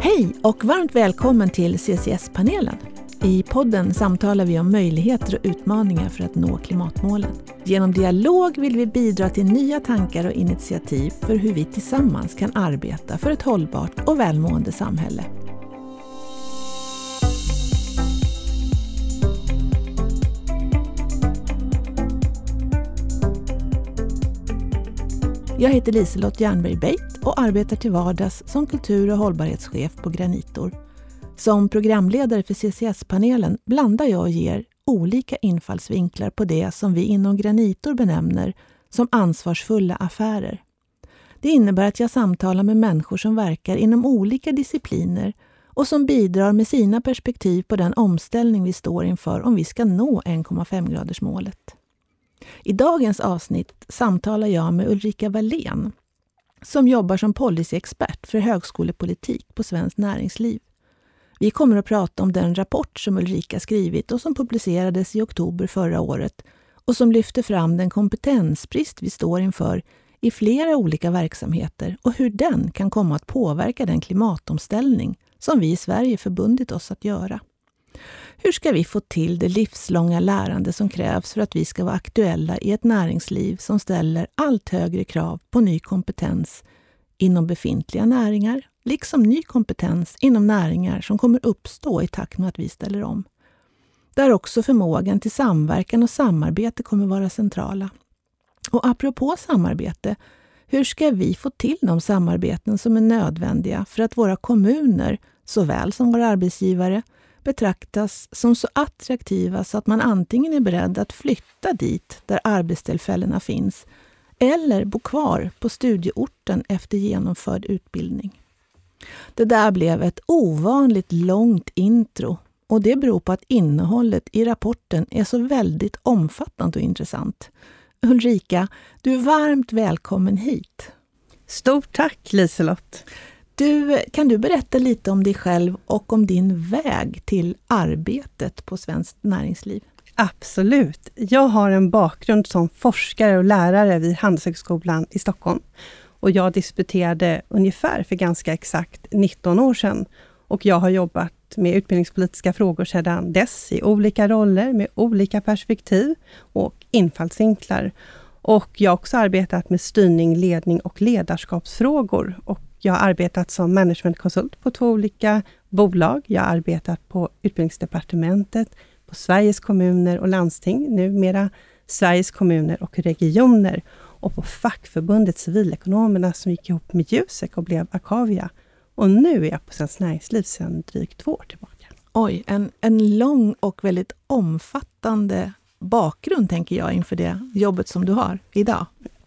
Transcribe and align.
Hej 0.00 0.32
och 0.42 0.64
varmt 0.64 0.94
välkommen 0.94 1.50
till 1.50 1.78
CCS-panelen. 1.78 2.76
I 3.22 3.42
podden 3.42 3.94
samtalar 3.94 4.44
vi 4.44 4.58
om 4.58 4.72
möjligheter 4.72 5.34
och 5.34 5.46
utmaningar 5.46 6.08
för 6.08 6.24
att 6.24 6.34
nå 6.34 6.56
klimatmålen. 6.56 7.30
Genom 7.64 7.92
dialog 7.92 8.58
vill 8.58 8.76
vi 8.76 8.86
bidra 8.86 9.28
till 9.28 9.44
nya 9.44 9.80
tankar 9.80 10.26
och 10.26 10.32
initiativ 10.32 11.10
för 11.20 11.36
hur 11.36 11.52
vi 11.52 11.64
tillsammans 11.64 12.34
kan 12.34 12.56
arbeta 12.56 13.18
för 13.18 13.30
ett 13.30 13.42
hållbart 13.42 14.08
och 14.08 14.20
välmående 14.20 14.72
samhälle. 14.72 15.24
Jag 25.62 25.70
heter 25.70 25.92
Liselott 25.92 26.40
Jernberg 26.40 26.76
Beit 26.76 27.18
och 27.22 27.40
arbetar 27.40 27.76
till 27.76 27.90
vardags 27.90 28.42
som 28.46 28.66
kultur 28.66 29.10
och 29.10 29.18
hållbarhetschef 29.18 29.96
på 29.96 30.10
Granitor. 30.10 30.74
Som 31.36 31.68
programledare 31.68 32.42
för 32.42 32.54
CCS-panelen 32.54 33.58
blandar 33.66 34.04
jag 34.04 34.20
och 34.20 34.30
ger 34.30 34.64
olika 34.86 35.36
infallsvinklar 35.36 36.30
på 36.30 36.44
det 36.44 36.74
som 36.74 36.94
vi 36.94 37.02
inom 37.02 37.36
Granitor 37.36 37.94
benämner 37.94 38.54
som 38.90 39.08
ansvarsfulla 39.12 39.96
affärer. 39.96 40.62
Det 41.40 41.48
innebär 41.48 41.88
att 41.88 42.00
jag 42.00 42.10
samtalar 42.10 42.62
med 42.62 42.76
människor 42.76 43.16
som 43.16 43.36
verkar 43.36 43.76
inom 43.76 44.06
olika 44.06 44.52
discipliner 44.52 45.32
och 45.66 45.88
som 45.88 46.06
bidrar 46.06 46.52
med 46.52 46.68
sina 46.68 47.00
perspektiv 47.00 47.62
på 47.62 47.76
den 47.76 47.94
omställning 47.94 48.64
vi 48.64 48.72
står 48.72 49.04
inför 49.04 49.42
om 49.42 49.54
vi 49.54 49.64
ska 49.64 49.84
nå 49.84 50.22
1,5-gradersmålet. 50.24 51.81
I 52.64 52.72
dagens 52.72 53.20
avsnitt 53.20 53.84
samtalar 53.88 54.46
jag 54.46 54.74
med 54.74 54.88
Ulrika 54.88 55.28
Wallén 55.28 55.92
som 56.62 56.88
jobbar 56.88 57.16
som 57.16 57.34
policyexpert 57.34 58.26
för 58.26 58.38
högskolepolitik 58.38 59.54
på 59.54 59.62
Svenskt 59.62 59.98
Näringsliv. 59.98 60.60
Vi 61.40 61.50
kommer 61.50 61.76
att 61.76 61.86
prata 61.86 62.22
om 62.22 62.32
den 62.32 62.54
rapport 62.54 63.00
som 63.00 63.18
Ulrika 63.18 63.60
skrivit 63.60 64.12
och 64.12 64.20
som 64.20 64.34
publicerades 64.34 65.16
i 65.16 65.22
oktober 65.22 65.66
förra 65.66 66.00
året 66.00 66.42
och 66.84 66.96
som 66.96 67.12
lyfter 67.12 67.42
fram 67.42 67.76
den 67.76 67.90
kompetensbrist 67.90 69.02
vi 69.02 69.10
står 69.10 69.40
inför 69.40 69.82
i 70.20 70.30
flera 70.30 70.76
olika 70.76 71.10
verksamheter 71.10 71.96
och 72.02 72.12
hur 72.12 72.30
den 72.30 72.70
kan 72.70 72.90
komma 72.90 73.16
att 73.16 73.26
påverka 73.26 73.86
den 73.86 74.00
klimatomställning 74.00 75.18
som 75.38 75.60
vi 75.60 75.72
i 75.72 75.76
Sverige 75.76 76.16
förbundit 76.16 76.72
oss 76.72 76.90
att 76.90 77.04
göra. 77.04 77.40
Hur 78.36 78.52
ska 78.52 78.72
vi 78.72 78.84
få 78.84 79.00
till 79.00 79.38
det 79.38 79.48
livslånga 79.48 80.20
lärande 80.20 80.72
som 80.72 80.88
krävs 80.88 81.32
för 81.32 81.40
att 81.40 81.56
vi 81.56 81.64
ska 81.64 81.84
vara 81.84 81.94
aktuella 81.94 82.58
i 82.58 82.72
ett 82.72 82.84
näringsliv 82.84 83.56
som 83.56 83.78
ställer 83.78 84.26
allt 84.34 84.68
högre 84.68 85.04
krav 85.04 85.40
på 85.50 85.60
ny 85.60 85.78
kompetens 85.78 86.64
inom 87.18 87.46
befintliga 87.46 88.06
näringar, 88.06 88.62
liksom 88.84 89.22
ny 89.22 89.42
kompetens 89.42 90.16
inom 90.20 90.46
näringar 90.46 91.00
som 91.00 91.18
kommer 91.18 91.40
uppstå 91.42 92.02
i 92.02 92.08
takt 92.08 92.38
med 92.38 92.48
att 92.48 92.58
vi 92.58 92.68
ställer 92.68 93.02
om. 93.02 93.24
Där 94.14 94.32
också 94.32 94.62
förmågan 94.62 95.20
till 95.20 95.30
samverkan 95.30 96.02
och 96.02 96.10
samarbete 96.10 96.82
kommer 96.82 97.06
vara 97.06 97.30
centrala. 97.30 97.90
Och 98.70 98.86
apropå 98.86 99.36
samarbete, 99.38 100.16
hur 100.66 100.84
ska 100.84 101.10
vi 101.10 101.34
få 101.34 101.50
till 101.50 101.78
de 101.82 102.00
samarbeten 102.00 102.78
som 102.78 102.96
är 102.96 103.00
nödvändiga 103.00 103.84
för 103.88 104.02
att 104.02 104.18
våra 104.18 104.36
kommuner, 104.36 105.18
såväl 105.44 105.92
som 105.92 106.12
våra 106.12 106.26
arbetsgivare, 106.26 107.02
betraktas 107.44 108.28
som 108.32 108.54
så 108.54 108.68
attraktiva 108.72 109.64
så 109.64 109.78
att 109.78 109.86
man 109.86 110.00
antingen 110.00 110.52
är 110.52 110.60
beredd 110.60 110.98
att 110.98 111.12
flytta 111.12 111.72
dit 111.72 112.22
där 112.26 112.40
arbetstillfällena 112.44 113.40
finns 113.40 113.86
eller 114.38 114.84
bo 114.84 114.98
kvar 114.98 115.50
på 115.58 115.68
studieorten 115.68 116.64
efter 116.68 116.98
genomförd 116.98 117.64
utbildning. 117.64 118.42
Det 119.34 119.44
där 119.44 119.70
blev 119.70 120.02
ett 120.02 120.20
ovanligt 120.26 121.12
långt 121.12 121.70
intro 121.74 122.38
och 122.66 122.82
det 122.82 122.96
beror 122.96 123.20
på 123.20 123.32
att 123.32 123.44
innehållet 123.48 124.28
i 124.32 124.44
rapporten 124.44 125.06
är 125.10 125.24
så 125.24 125.38
väldigt 125.38 125.96
omfattande 126.02 126.78
och 126.78 126.84
intressant. 126.84 127.50
Ulrika, 128.02 128.68
du 129.02 129.14
är 129.14 129.18
varmt 129.18 129.72
välkommen 129.72 130.36
hit. 130.36 130.92
Stort 131.46 131.96
tack 131.96 132.32
Liselott! 132.32 133.04
Du, 133.62 133.98
kan 134.12 134.28
du 134.28 134.38
berätta 134.38 134.78
lite 134.78 135.10
om 135.10 135.22
dig 135.24 135.34
själv 135.34 135.76
och 135.86 136.12
om 136.12 136.26
din 136.26 136.62
väg 136.62 137.22
till 137.24 137.56
arbetet 137.66 138.66
på 138.66 138.76
Svenskt 138.76 139.16
Näringsliv? 139.20 139.82
Absolut. 140.14 141.10
Jag 141.14 141.48
har 141.48 141.70
en 141.70 141.90
bakgrund 141.90 142.46
som 142.46 142.68
forskare 142.68 143.38
och 143.38 143.44
lärare 143.44 143.98
vid 143.98 144.16
Handelshögskolan 144.16 145.06
i 145.10 145.18
Stockholm. 145.18 145.60
Och 146.20 146.30
jag 146.30 146.52
disputerade 146.52 147.42
ungefär 147.48 148.02
för 148.02 148.16
ganska 148.16 148.52
exakt 148.52 149.06
19 149.10 149.58
år 149.58 149.74
sedan. 149.74 150.06
Och 150.48 150.66
jag 150.66 150.76
har 150.76 150.88
jobbat 150.88 151.56
med 151.56 151.76
utbildningspolitiska 151.76 152.52
frågor 152.52 152.84
sedan 152.84 153.32
dess 153.32 153.72
i 153.72 153.82
olika 153.82 154.28
roller 154.28 154.72
med 154.72 154.86
olika 154.94 155.40
perspektiv 155.40 156.14
och 156.38 156.74
infallsvinklar. 156.90 157.92
Och 158.42 158.80
jag 158.80 158.90
har 158.90 158.94
också 158.94 159.16
arbetat 159.16 159.70
med 159.70 159.80
styrning, 159.80 160.36
ledning 160.36 160.80
och 160.80 161.02
ledarskapsfrågor 161.02 162.40
och 162.44 162.60
jag 162.84 162.92
har 162.92 163.08
arbetat 163.08 163.50
som 163.50 163.74
managementkonsult 163.74 164.60
på 164.60 164.70
två 164.70 164.90
olika 164.90 165.42
bolag. 165.68 166.22
Jag 166.26 166.42
har 166.42 166.56
arbetat 166.56 167.08
på 167.08 167.28
Utbildningsdepartementet, 167.42 168.76
på 169.06 169.14
Sveriges 169.14 169.60
kommuner 169.60 170.18
och 170.18 170.28
landsting, 170.28 170.96
numera 170.96 171.50
Sveriges 171.86 172.30
kommuner 172.30 172.82
och 172.82 172.98
regioner 172.98 173.82
och 173.94 174.34
på 174.34 174.42
fackförbundet 174.42 175.38
Civilekonomerna 175.38 176.32
som 176.32 176.50
gick 176.50 176.68
ihop 176.68 176.92
med 176.92 177.12
Jusek 177.12 177.56
och 177.56 177.64
blev 177.64 177.86
Akavia. 177.90 178.50
Och 178.94 179.10
nu 179.10 179.46
är 179.46 179.50
jag 179.50 179.66
på 179.66 179.72
Svenskt 179.72 180.00
Näringsliv 180.00 180.42
sedan 180.42 180.82
drygt 180.92 181.18
två 181.18 181.34
år 181.34 181.44
tillbaka. 181.48 181.86
Oj, 182.12 182.44
en, 182.46 182.70
en 182.80 183.18
lång 183.18 183.54
och 183.60 183.84
väldigt 183.84 184.12
omfattande 184.26 185.52
bakgrund, 185.78 186.50
tänker 186.50 186.76
jag, 186.76 186.92
inför 186.92 187.16
det 187.16 187.50
jobbet 187.54 187.88
som 187.88 188.04
du 188.04 188.12
har 188.12 188.38
idag. 188.52 188.86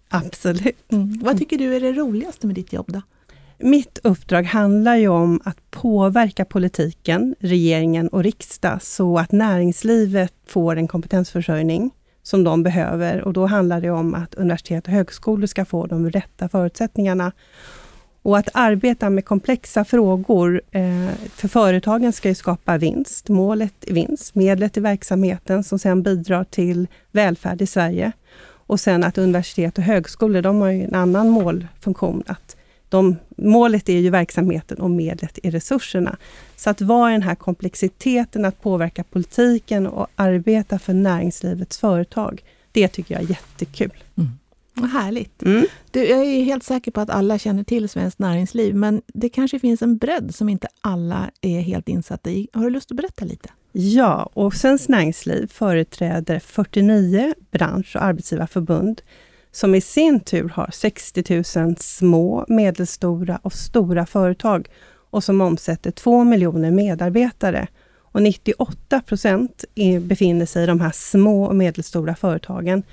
Absolut. 0.10 0.92
Mm. 0.92 1.20
Vad 1.24 1.38
tycker 1.38 1.58
du 1.58 1.76
är 1.76 1.80
det 1.80 1.94
roligaste 1.94 2.48
med 2.48 2.56
ditt 2.56 2.74
jobb 2.74 2.92
då? 2.92 3.02
Mitt 3.58 4.00
uppdrag 4.04 4.44
handlar 4.44 4.96
ju 4.96 5.08
om 5.08 5.42
att 5.44 5.72
påverka 5.72 6.46
politiken, 6.46 7.36
regeringen 7.40 8.08
och 8.08 8.24
riksdag, 8.24 8.82
så 8.82 9.18
att 9.18 9.32
näringslivet 9.32 10.34
får 10.48 10.76
en 10.76 10.88
kompetensförsörjning 10.88 11.92
som 12.24 12.44
de 12.44 12.64
behöver. 12.64 13.22
Och 13.22 13.34
då 13.34 13.46
handlar 13.46 13.82
det 13.82 13.90
om 13.90 14.16
att 14.16 14.36
universitet 14.36 14.88
och 14.88 14.94
högskolor 14.94 15.48
ska 15.48 15.66
få 15.66 15.86
de 15.86 16.10
rätta 16.10 16.50
förutsättningarna. 16.50 17.32
Och 18.22 18.38
att 18.38 18.50
arbeta 18.54 19.10
med 19.10 19.26
komplexa 19.26 19.86
frågor, 19.86 20.62
eh, 20.72 21.10
för 21.30 21.48
företagen 21.48 22.14
ska 22.14 22.30
ju 22.30 22.36
skapa 22.36 22.78
vinst. 22.78 23.30
Målet 23.30 23.74
är 23.88 23.94
vinst, 23.94 24.36
medlet 24.36 24.78
i 24.78 24.80
verksamheten 24.80 25.64
som 25.64 25.80
sedan 25.80 26.04
bidrar 26.04 26.44
till 26.44 26.88
välfärd 27.12 27.62
i 27.62 27.68
Sverige. 27.68 28.12
Och 28.68 28.80
sen 28.80 29.04
att 29.04 29.18
universitet 29.18 29.78
och 29.78 29.84
högskolor, 29.84 30.42
de 30.42 30.62
har 30.62 30.70
ju 30.70 30.84
en 30.84 30.96
annan 30.96 31.30
målfunktion, 31.30 32.24
att 32.28 32.55
de, 32.90 33.16
målet 33.38 33.90
är 33.90 34.00
ju 34.00 34.09
verksamheten 34.09 34.78
och 34.78 34.90
medlet 34.90 35.40
är 35.44 35.51
resurserna. 35.51 36.18
Så 36.56 36.69
att 36.69 36.81
vara 36.81 37.09
i 37.09 37.13
den 37.13 37.22
här 37.22 37.35
komplexiteten, 37.35 38.46
att 38.46 38.62
påverka 38.62 39.03
politiken 39.03 39.88
och 39.88 40.07
arbeta 40.16 40.79
för 40.79 40.94
näringslivets 40.94 41.78
företag, 41.78 42.44
det 42.72 42.88
tycker 42.88 43.16
jag 43.16 43.24
är 43.24 43.29
jättekul. 43.29 43.94
Mm. 44.18 44.29
Vad 44.74 44.90
härligt. 44.90 45.44
Mm. 45.44 45.66
Du, 45.91 46.06
jag 46.06 46.19
är 46.25 46.44
helt 46.44 46.63
säker 46.63 46.91
på 46.91 47.01
att 47.01 47.09
alla 47.09 47.38
känner 47.40 47.63
till 47.63 47.90
Svenskt 47.90 48.19
Näringsliv, 48.19 48.75
men 48.75 49.01
det 49.07 49.29
kanske 49.29 49.59
finns 49.59 49.81
en 49.81 49.97
bredd 49.97 50.35
som 50.35 50.50
inte 50.50 50.68
alla 50.81 51.31
är 51.41 51.62
helt 51.62 51.90
insatta 51.90 52.29
i. 52.29 52.47
Har 52.53 52.63
du 52.63 52.69
lust 52.69 52.91
att 52.91 52.97
berätta 52.97 53.25
lite? 53.25 53.50
Ja, 53.72 54.29
och 54.34 54.53
Svenskt 54.53 54.90
Näringsliv 54.90 55.47
företräder 55.47 56.40
49 56.40 57.34
bransch 57.51 57.95
och 57.95 58.03
arbetsgivarförbund 58.03 59.01
som 59.56 59.76
i 59.76 59.82
sin 59.82 60.20
tur 60.20 60.50
har 60.50 60.70
60 60.74 61.44
000 61.60 61.75
små, 61.80 62.46
medelstora 62.48 63.40
och 63.44 63.54
stora 63.54 64.06
företag 64.06 64.69
och 65.10 65.24
som 65.24 65.42
omsätter 65.42 65.92
2 65.92 66.24
miljoner 66.24 66.72
medarbetare. 66.72 67.68
Och 67.98 68.22
98 68.22 69.02
procent 69.02 69.66
befinner 70.02 70.46
sig 70.46 70.63
i 70.63 70.66
de 70.66 70.81
här 70.81 70.92
små 70.92 71.46
och 71.46 71.56
medelstora 71.56 72.16
företagen. 72.16 72.84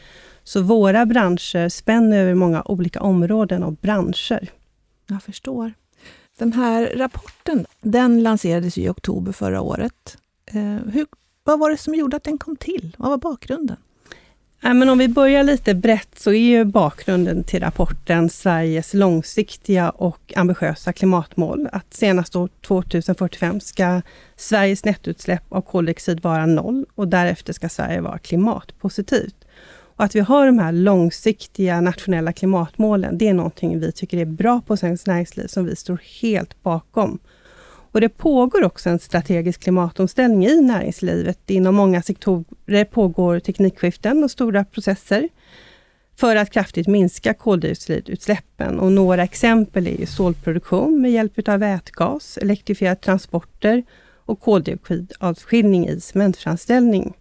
Så 0.45 0.63
våra 0.63 1.07
branscher 1.07 1.69
spänner 1.69 2.19
över 2.19 2.35
många 2.35 2.63
olika 2.63 3.01
områden 3.01 3.63
och 3.63 3.73
branscher. 3.73 4.49
Jag 5.07 5.23
förstår. 5.23 5.73
Den 6.39 6.53
här 6.53 6.93
rapporten, 6.97 7.67
den 7.81 8.23
lanserades 8.23 8.79
i 8.79 8.89
oktober 8.89 9.33
förra 9.33 9.61
året. 9.61 10.17
Eh, 10.47 10.93
hur, 10.93 11.07
vad 11.45 11.59
var 11.59 11.71
det 11.71 11.77
som 11.77 11.95
gjorde 11.95 12.17
att 12.17 12.25
den 12.25 12.39
kom 12.39 12.57
till? 12.57 12.97
Vad 12.99 13.11
var 13.11 13.19
bakgrunden? 13.19 13.77
Men 14.65 14.89
om 14.89 14.99
vi 14.99 15.09
börjar 15.09 15.43
lite 15.43 15.75
brett 15.75 16.19
så 16.19 16.31
är 16.31 16.51
ju 16.51 16.65
bakgrunden 16.65 17.45
till 17.45 17.61
rapporten 17.61 18.31
Sveriges 18.31 18.95
långsiktiga 18.95 19.91
och 19.91 20.33
ambitiösa 20.37 20.93
klimatmål. 20.93 21.69
Att 21.73 21.95
senast 21.95 22.37
år 22.37 22.49
2045 22.67 23.61
ska 23.61 24.03
Sveriges 24.37 24.85
nettoutsläpp 24.85 25.43
av 25.49 25.61
koldioxid 25.61 26.23
vara 26.23 26.47
noll 26.47 26.87
och 26.95 27.09
därefter 27.09 27.53
ska 27.53 27.69
Sverige 27.69 28.01
vara 28.01 28.19
klimatpositivt. 28.19 29.37
Och 29.97 30.05
att 30.05 30.15
vi 30.15 30.21
har 30.21 30.47
de 30.47 30.59
här 30.59 30.73
långsiktiga 30.73 31.81
nationella 31.81 32.33
klimatmålen, 32.33 33.19
det 33.19 33.29
är 33.29 33.35
någonting 33.35 33.81
vi 33.81 33.93
tycker 33.93 34.19
är 34.19 34.25
bra 34.25 34.61
på 34.67 34.77
Svenskt 34.77 35.07
Näringsliv, 35.07 35.47
som 35.47 35.65
vi 35.65 35.77
står 35.77 36.01
helt 36.21 36.63
bakom. 36.63 37.19
Och 37.93 38.01
det 38.01 38.09
pågår 38.09 38.65
också 38.65 38.91
en 38.91 38.99
strategisk 38.99 39.63
klimatomställning 39.63 40.47
i 40.47 40.61
näringslivet. 40.61 41.51
Inom 41.51 41.75
många 41.75 42.03
sektorer 42.03 42.85
pågår 42.85 43.41
teknikskiften 43.41 44.25
och 44.25 44.31
stora 44.31 44.65
processer 44.65 45.29
för 46.17 46.37
att 46.37 46.51
kraftigt 46.51 46.89
minska 46.89 47.35
koldioxidutsläppen. 47.35 48.79
Och 48.79 48.93
några 48.93 49.23
exempel 49.23 49.87
är 49.87 50.07
stålproduktion 50.07 51.01
med 51.01 51.13
hjälp 51.13 51.49
av 51.49 51.61
vätgas, 51.61 52.39
elektrifierade 52.39 53.01
transporter 53.01 53.83
och 54.25 54.41
koldioxidavskiljning 54.41 55.89
i 55.89 56.01
cementframställning. 56.01 57.13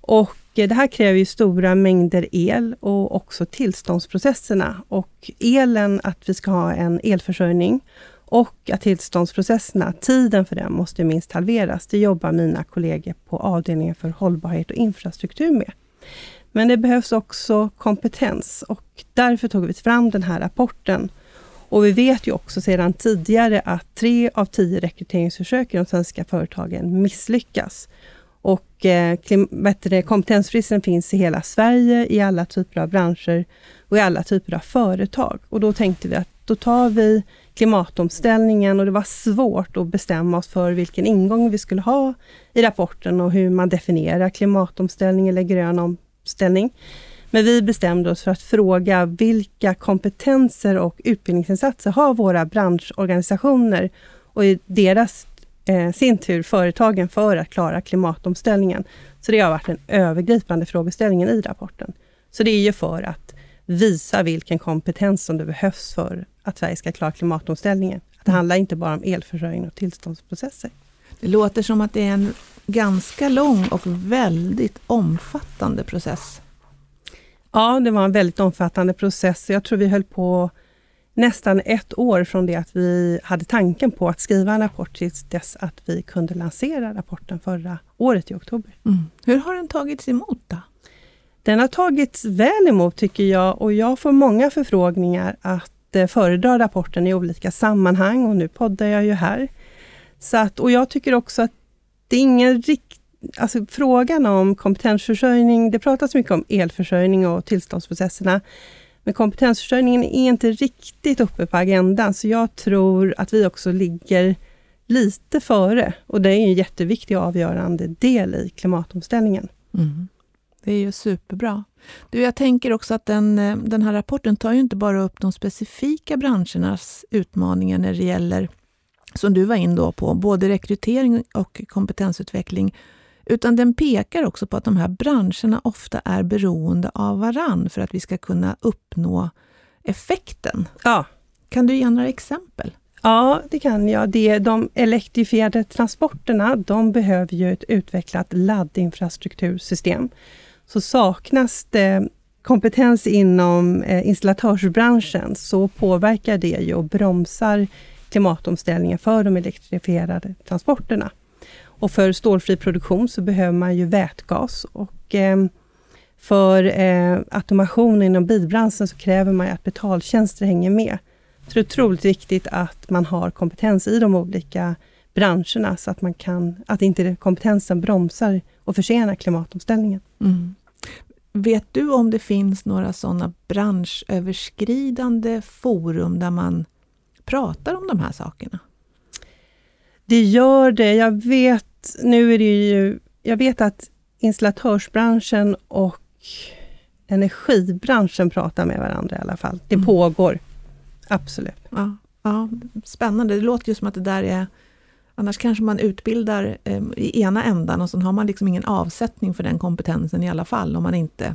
Och 0.00 0.36
det 0.54 0.74
här 0.74 0.86
kräver 0.86 1.18
ju 1.18 1.24
stora 1.24 1.74
mängder 1.74 2.26
el 2.32 2.76
och 2.80 3.16
också 3.16 3.46
tillståndsprocesserna. 3.46 4.82
Och 4.88 5.30
elen, 5.40 6.00
att 6.02 6.28
vi 6.28 6.34
ska 6.34 6.50
ha 6.50 6.72
en 6.72 7.00
elförsörjning 7.04 7.80
och 8.30 8.70
att 8.72 8.80
tillståndsprocesserna, 8.80 9.92
tiden 9.92 10.44
för 10.44 10.56
den 10.56 10.72
måste 10.72 11.04
minst 11.04 11.32
halveras. 11.32 11.86
Det 11.86 11.98
jobbar 11.98 12.32
mina 12.32 12.64
kollegor 12.64 13.14
på 13.28 13.36
avdelningen 13.36 13.94
för 13.94 14.08
hållbarhet 14.08 14.70
och 14.70 14.76
infrastruktur 14.76 15.50
med. 15.50 15.72
Men 16.52 16.68
det 16.68 16.76
behövs 16.76 17.12
också 17.12 17.70
kompetens 17.78 18.64
och 18.68 19.04
därför 19.14 19.48
tog 19.48 19.66
vi 19.66 19.72
fram 19.72 20.10
den 20.10 20.22
här 20.22 20.40
rapporten. 20.40 21.10
Och 21.68 21.84
vi 21.84 21.92
vet 21.92 22.26
ju 22.26 22.32
också 22.32 22.60
sedan 22.60 22.92
tidigare 22.92 23.62
att 23.64 23.94
tre 23.94 24.30
av 24.34 24.44
tio 24.44 24.80
rekryteringsförsök 24.80 25.74
i 25.74 25.76
de 25.76 25.86
svenska 25.86 26.24
företagen 26.24 27.02
misslyckas. 27.02 27.88
Och 28.42 28.86
eh, 28.86 30.02
kompetensbristen 30.04 30.82
finns 30.82 31.14
i 31.14 31.16
hela 31.16 31.42
Sverige, 31.42 32.06
i 32.06 32.20
alla 32.20 32.44
typer 32.44 32.80
av 32.80 32.88
branscher 32.88 33.44
och 33.88 33.96
i 33.96 34.00
alla 34.00 34.22
typer 34.22 34.54
av 34.54 34.58
företag. 34.58 35.40
Och 35.48 35.60
då 35.60 35.72
tänkte 35.72 36.08
vi 36.08 36.14
att 36.14 36.28
då 36.44 36.56
tar 36.56 36.90
vi 36.90 37.22
klimatomställningen 37.60 38.80
och 38.80 38.86
det 38.86 38.92
var 38.92 39.02
svårt 39.02 39.76
att 39.76 39.86
bestämma 39.86 40.38
oss 40.38 40.48
för 40.48 40.72
vilken 40.72 41.06
ingång 41.06 41.50
vi 41.50 41.58
skulle 41.58 41.80
ha 41.80 42.14
i 42.52 42.62
rapporten 42.62 43.20
och 43.20 43.32
hur 43.32 43.50
man 43.50 43.68
definierar 43.68 44.30
klimatomställning 44.30 45.28
eller 45.28 45.42
grön 45.42 45.78
omställning. 45.78 46.70
Men 47.30 47.44
vi 47.44 47.62
bestämde 47.62 48.10
oss 48.10 48.22
för 48.22 48.30
att 48.30 48.42
fråga 48.42 49.06
vilka 49.06 49.74
kompetenser 49.74 50.78
och 50.78 51.00
utbildningsinsatser 51.04 51.90
har 51.90 52.14
våra 52.14 52.44
branschorganisationer 52.44 53.90
och 54.32 54.44
i 54.44 54.58
deras 54.66 55.26
eh, 55.64 55.92
sin 55.92 56.18
tur 56.18 56.42
företagen 56.42 57.08
för 57.08 57.36
att 57.36 57.50
klara 57.50 57.80
klimatomställningen. 57.80 58.84
Så 59.20 59.32
det 59.32 59.40
har 59.40 59.50
varit 59.50 59.66
den 59.66 59.78
övergripande 59.88 60.66
frågeställningen 60.66 61.28
i 61.28 61.40
rapporten. 61.40 61.92
Så 62.30 62.42
det 62.42 62.50
är 62.50 62.60
ju 62.60 62.72
för 62.72 63.02
att 63.02 63.34
visa 63.66 64.22
vilken 64.22 64.58
kompetens 64.58 65.24
som 65.24 65.38
det 65.38 65.44
behövs 65.44 65.94
för 65.94 66.26
att 66.42 66.58
Sverige 66.58 66.76
ska 66.76 66.92
klara 66.92 67.12
klimatomställningen. 67.12 68.00
Det 68.24 68.30
handlar 68.30 68.56
inte 68.56 68.76
bara 68.76 68.94
om 68.94 69.02
elförsörjning 69.04 69.66
och 69.66 69.74
tillståndsprocesser. 69.74 70.70
Det 71.20 71.28
låter 71.28 71.62
som 71.62 71.80
att 71.80 71.92
det 71.92 72.02
är 72.02 72.12
en 72.12 72.34
ganska 72.66 73.28
lång 73.28 73.68
och 73.68 73.80
väldigt 73.84 74.78
omfattande 74.86 75.84
process. 75.84 76.40
Ja, 77.52 77.80
det 77.80 77.90
var 77.90 78.04
en 78.04 78.12
väldigt 78.12 78.40
omfattande 78.40 78.92
process. 78.92 79.50
Jag 79.50 79.64
tror 79.64 79.78
vi 79.78 79.88
höll 79.88 80.04
på 80.04 80.50
nästan 81.14 81.60
ett 81.64 81.98
år 81.98 82.24
från 82.24 82.46
det 82.46 82.54
att 82.54 82.76
vi 82.76 83.20
hade 83.22 83.44
tanken 83.44 83.90
på 83.90 84.08
att 84.08 84.20
skriva 84.20 84.54
en 84.54 84.60
rapport 84.60 84.98
tills 84.98 85.22
dess 85.22 85.56
att 85.60 85.82
vi 85.84 86.02
kunde 86.02 86.34
lansera 86.34 86.94
rapporten 86.94 87.40
förra 87.40 87.78
året 87.96 88.30
i 88.30 88.34
oktober. 88.34 88.74
Mm. 88.86 88.98
Hur 89.24 89.36
har 89.36 89.54
den 89.54 89.68
tagits 89.68 90.08
emot 90.08 90.42
då? 90.46 90.56
Den 91.42 91.58
har 91.58 91.68
tagits 91.68 92.24
väl 92.24 92.68
emot 92.68 92.96
tycker 92.96 93.24
jag 93.24 93.62
och 93.62 93.72
jag 93.72 93.98
får 93.98 94.12
många 94.12 94.50
förfrågningar 94.50 95.36
att 95.40 95.72
att 95.90 95.96
eh, 95.96 96.06
föredra 96.06 96.58
rapporten 96.58 97.06
i 97.06 97.14
olika 97.14 97.50
sammanhang 97.50 98.26
och 98.26 98.36
nu 98.36 98.48
poddar 98.48 98.86
jag 98.86 99.04
ju 99.04 99.12
här. 99.12 99.48
Så 100.18 100.36
att, 100.36 100.60
och 100.60 100.70
jag 100.70 100.88
tycker 100.88 101.14
också 101.14 101.42
att 101.42 101.50
det 102.08 102.16
är 102.16 102.20
ingen 102.20 102.62
rikt, 102.62 103.00
alltså 103.36 103.66
frågan 103.68 104.26
om 104.26 104.54
kompetensförsörjning, 104.54 105.70
det 105.70 105.78
pratas 105.78 106.14
mycket 106.14 106.32
om 106.32 106.44
elförsörjning 106.48 107.26
och 107.26 107.44
tillståndsprocesserna, 107.44 108.40
men 109.04 109.14
kompetensförsörjningen 109.14 110.04
är 110.04 110.28
inte 110.28 110.52
riktigt 110.52 111.20
uppe 111.20 111.46
på 111.46 111.56
agendan, 111.56 112.14
så 112.14 112.28
jag 112.28 112.56
tror 112.56 113.14
att 113.18 113.32
vi 113.32 113.46
också 113.46 113.72
ligger 113.72 114.36
lite 114.86 115.40
före 115.40 115.92
och 116.06 116.20
det 116.20 116.30
är 116.30 116.34
en 116.34 116.52
jätteviktig 116.52 117.18
och 117.18 117.24
avgörande 117.24 117.86
del 117.86 118.34
i 118.34 118.48
klimatomställningen. 118.48 119.48
Mm. 119.74 120.08
Det 120.64 120.72
är 120.72 120.78
ju 120.78 120.92
superbra. 120.92 121.64
Du, 122.10 122.20
jag 122.20 122.34
tänker 122.34 122.72
också 122.72 122.94
att 122.94 123.06
den, 123.06 123.38
eh, 123.38 123.56
den 123.56 123.82
här 123.82 123.92
rapporten 123.92 124.36
tar 124.36 124.52
ju 124.52 124.60
inte 124.60 124.76
bara 124.76 125.02
upp 125.02 125.20
de 125.20 125.32
specifika 125.32 126.16
branschernas 126.16 127.04
utmaningar 127.10 127.78
när 127.78 127.94
det 127.94 128.04
gäller, 128.04 128.48
som 129.14 129.34
du 129.34 129.44
var 129.44 129.56
in 129.56 129.74
då 129.74 129.92
på, 129.92 130.14
både 130.14 130.48
rekrytering 130.48 131.24
och 131.34 131.62
kompetensutveckling, 131.68 132.74
utan 133.26 133.56
den 133.56 133.74
pekar 133.74 134.24
också 134.24 134.46
på 134.46 134.56
att 134.56 134.64
de 134.64 134.76
här 134.76 134.88
branscherna 134.88 135.60
ofta 135.64 136.00
är 136.04 136.22
beroende 136.22 136.90
av 136.94 137.18
varann 137.18 137.70
för 137.70 137.80
att 137.80 137.94
vi 137.94 138.00
ska 138.00 138.18
kunna 138.18 138.56
uppnå 138.60 139.30
effekten. 139.84 140.68
Ja. 140.84 141.04
Kan 141.48 141.66
du 141.66 141.76
ge 141.76 141.90
några 141.90 142.08
exempel? 142.08 142.72
Ja, 143.02 143.42
det 143.50 143.58
kan 143.58 143.88
jag. 143.88 144.10
Det, 144.10 144.38
de 144.38 144.68
elektrifierade 144.74 145.64
transporterna, 145.64 146.56
de 146.56 146.92
behöver 146.92 147.34
ju 147.34 147.52
ett 147.52 147.64
utvecklat 147.68 148.26
laddinfrastruktursystem 148.30 150.08
så 150.72 150.80
saknas 150.80 151.66
det 151.70 152.08
kompetens 152.42 153.06
inom 153.06 153.82
eh, 153.82 154.08
installatörsbranschen 154.08 155.36
så 155.36 155.68
påverkar 155.68 156.38
det 156.38 156.48
ju 156.60 156.74
och 156.74 156.84
bromsar 156.84 157.66
klimatomställningen 158.08 158.98
för 158.98 159.24
de 159.24 159.36
elektrifierade 159.36 160.34
transporterna. 160.48 161.10
Och 161.62 161.90
för 161.90 162.12
stålfri 162.12 162.56
produktion 162.56 163.08
så 163.08 163.22
behöver 163.22 163.58
man 163.58 163.76
ju 163.76 163.86
vätgas 163.86 164.66
och 164.72 165.14
eh, 165.14 165.44
för 166.18 166.80
eh, 166.80 167.18
automation 167.30 168.02
inom 168.02 168.26
bilbranschen 168.26 168.88
så 168.88 168.96
kräver 168.96 169.32
man 169.32 169.48
att 169.48 169.64
betaltjänster 169.64 170.46
hänger 170.46 170.70
med. 170.70 170.98
Så 171.46 171.54
det 171.54 171.60
är 171.60 171.64
otroligt 171.64 172.04
viktigt 172.04 172.46
att 172.52 172.90
man 172.90 173.04
har 173.04 173.30
kompetens 173.30 173.86
i 173.86 173.98
de 173.98 174.14
olika 174.14 174.74
branscherna 175.14 175.76
så 175.76 175.90
att 175.90 176.02
man 176.02 176.14
kan, 176.14 176.56
att 176.66 176.82
inte 176.82 177.16
kompetensen 177.16 177.80
bromsar 177.80 178.40
och 178.64 178.76
försenar 178.76 179.14
klimatomställningen. 179.14 180.00
Mm. 180.20 180.54
Vet 181.32 181.64
du 181.72 181.90
om 181.90 182.10
det 182.10 182.18
finns 182.18 182.64
några 182.64 182.92
sådana 182.92 183.32
branschöverskridande 183.48 185.40
forum 185.42 186.18
där 186.18 186.30
man 186.30 186.64
pratar 187.24 187.74
om 187.74 187.86
de 187.86 188.00
här 188.00 188.12
sakerna? 188.12 188.58
Det 190.04 190.22
gör 190.22 190.72
det. 190.72 190.94
Jag 190.94 191.24
vet, 191.24 191.96
nu 192.02 192.34
är 192.34 192.38
det 192.38 192.68
ju, 192.68 192.98
jag 193.22 193.36
vet 193.36 193.60
att 193.60 193.90
installatörsbranschen 194.18 195.56
och 195.68 196.02
energibranschen 197.06 198.30
pratar 198.30 198.66
med 198.66 198.78
varandra 198.78 199.16
i 199.16 199.20
alla 199.20 199.36
fall. 199.36 199.60
Det 199.68 199.74
mm. 199.74 199.86
pågår. 199.86 200.38
Absolut. 201.08 201.68
Ja, 201.70 201.96
ja, 202.22 202.48
spännande. 202.84 203.34
Det 203.34 203.40
låter 203.40 203.68
ju 203.68 203.74
som 203.74 203.88
att 203.88 203.94
det 203.94 204.00
där 204.00 204.22
är 204.22 204.46
Annars 205.20 205.38
kanske 205.38 205.64
man 205.64 205.78
utbildar 205.78 206.58
eh, 206.64 206.82
i 206.96 207.22
ena 207.22 207.44
ändan 207.44 207.80
och 207.80 207.90
så 207.90 208.00
har 208.00 208.12
man 208.12 208.26
liksom 208.26 208.48
ingen 208.48 208.64
avsättning 208.64 209.34
för 209.34 209.42
den 209.42 209.58
kompetensen 209.58 210.22
i 210.22 210.30
alla 210.30 210.44
fall, 210.44 210.76
om 210.76 210.82
man 210.82 210.94
inte 210.94 211.34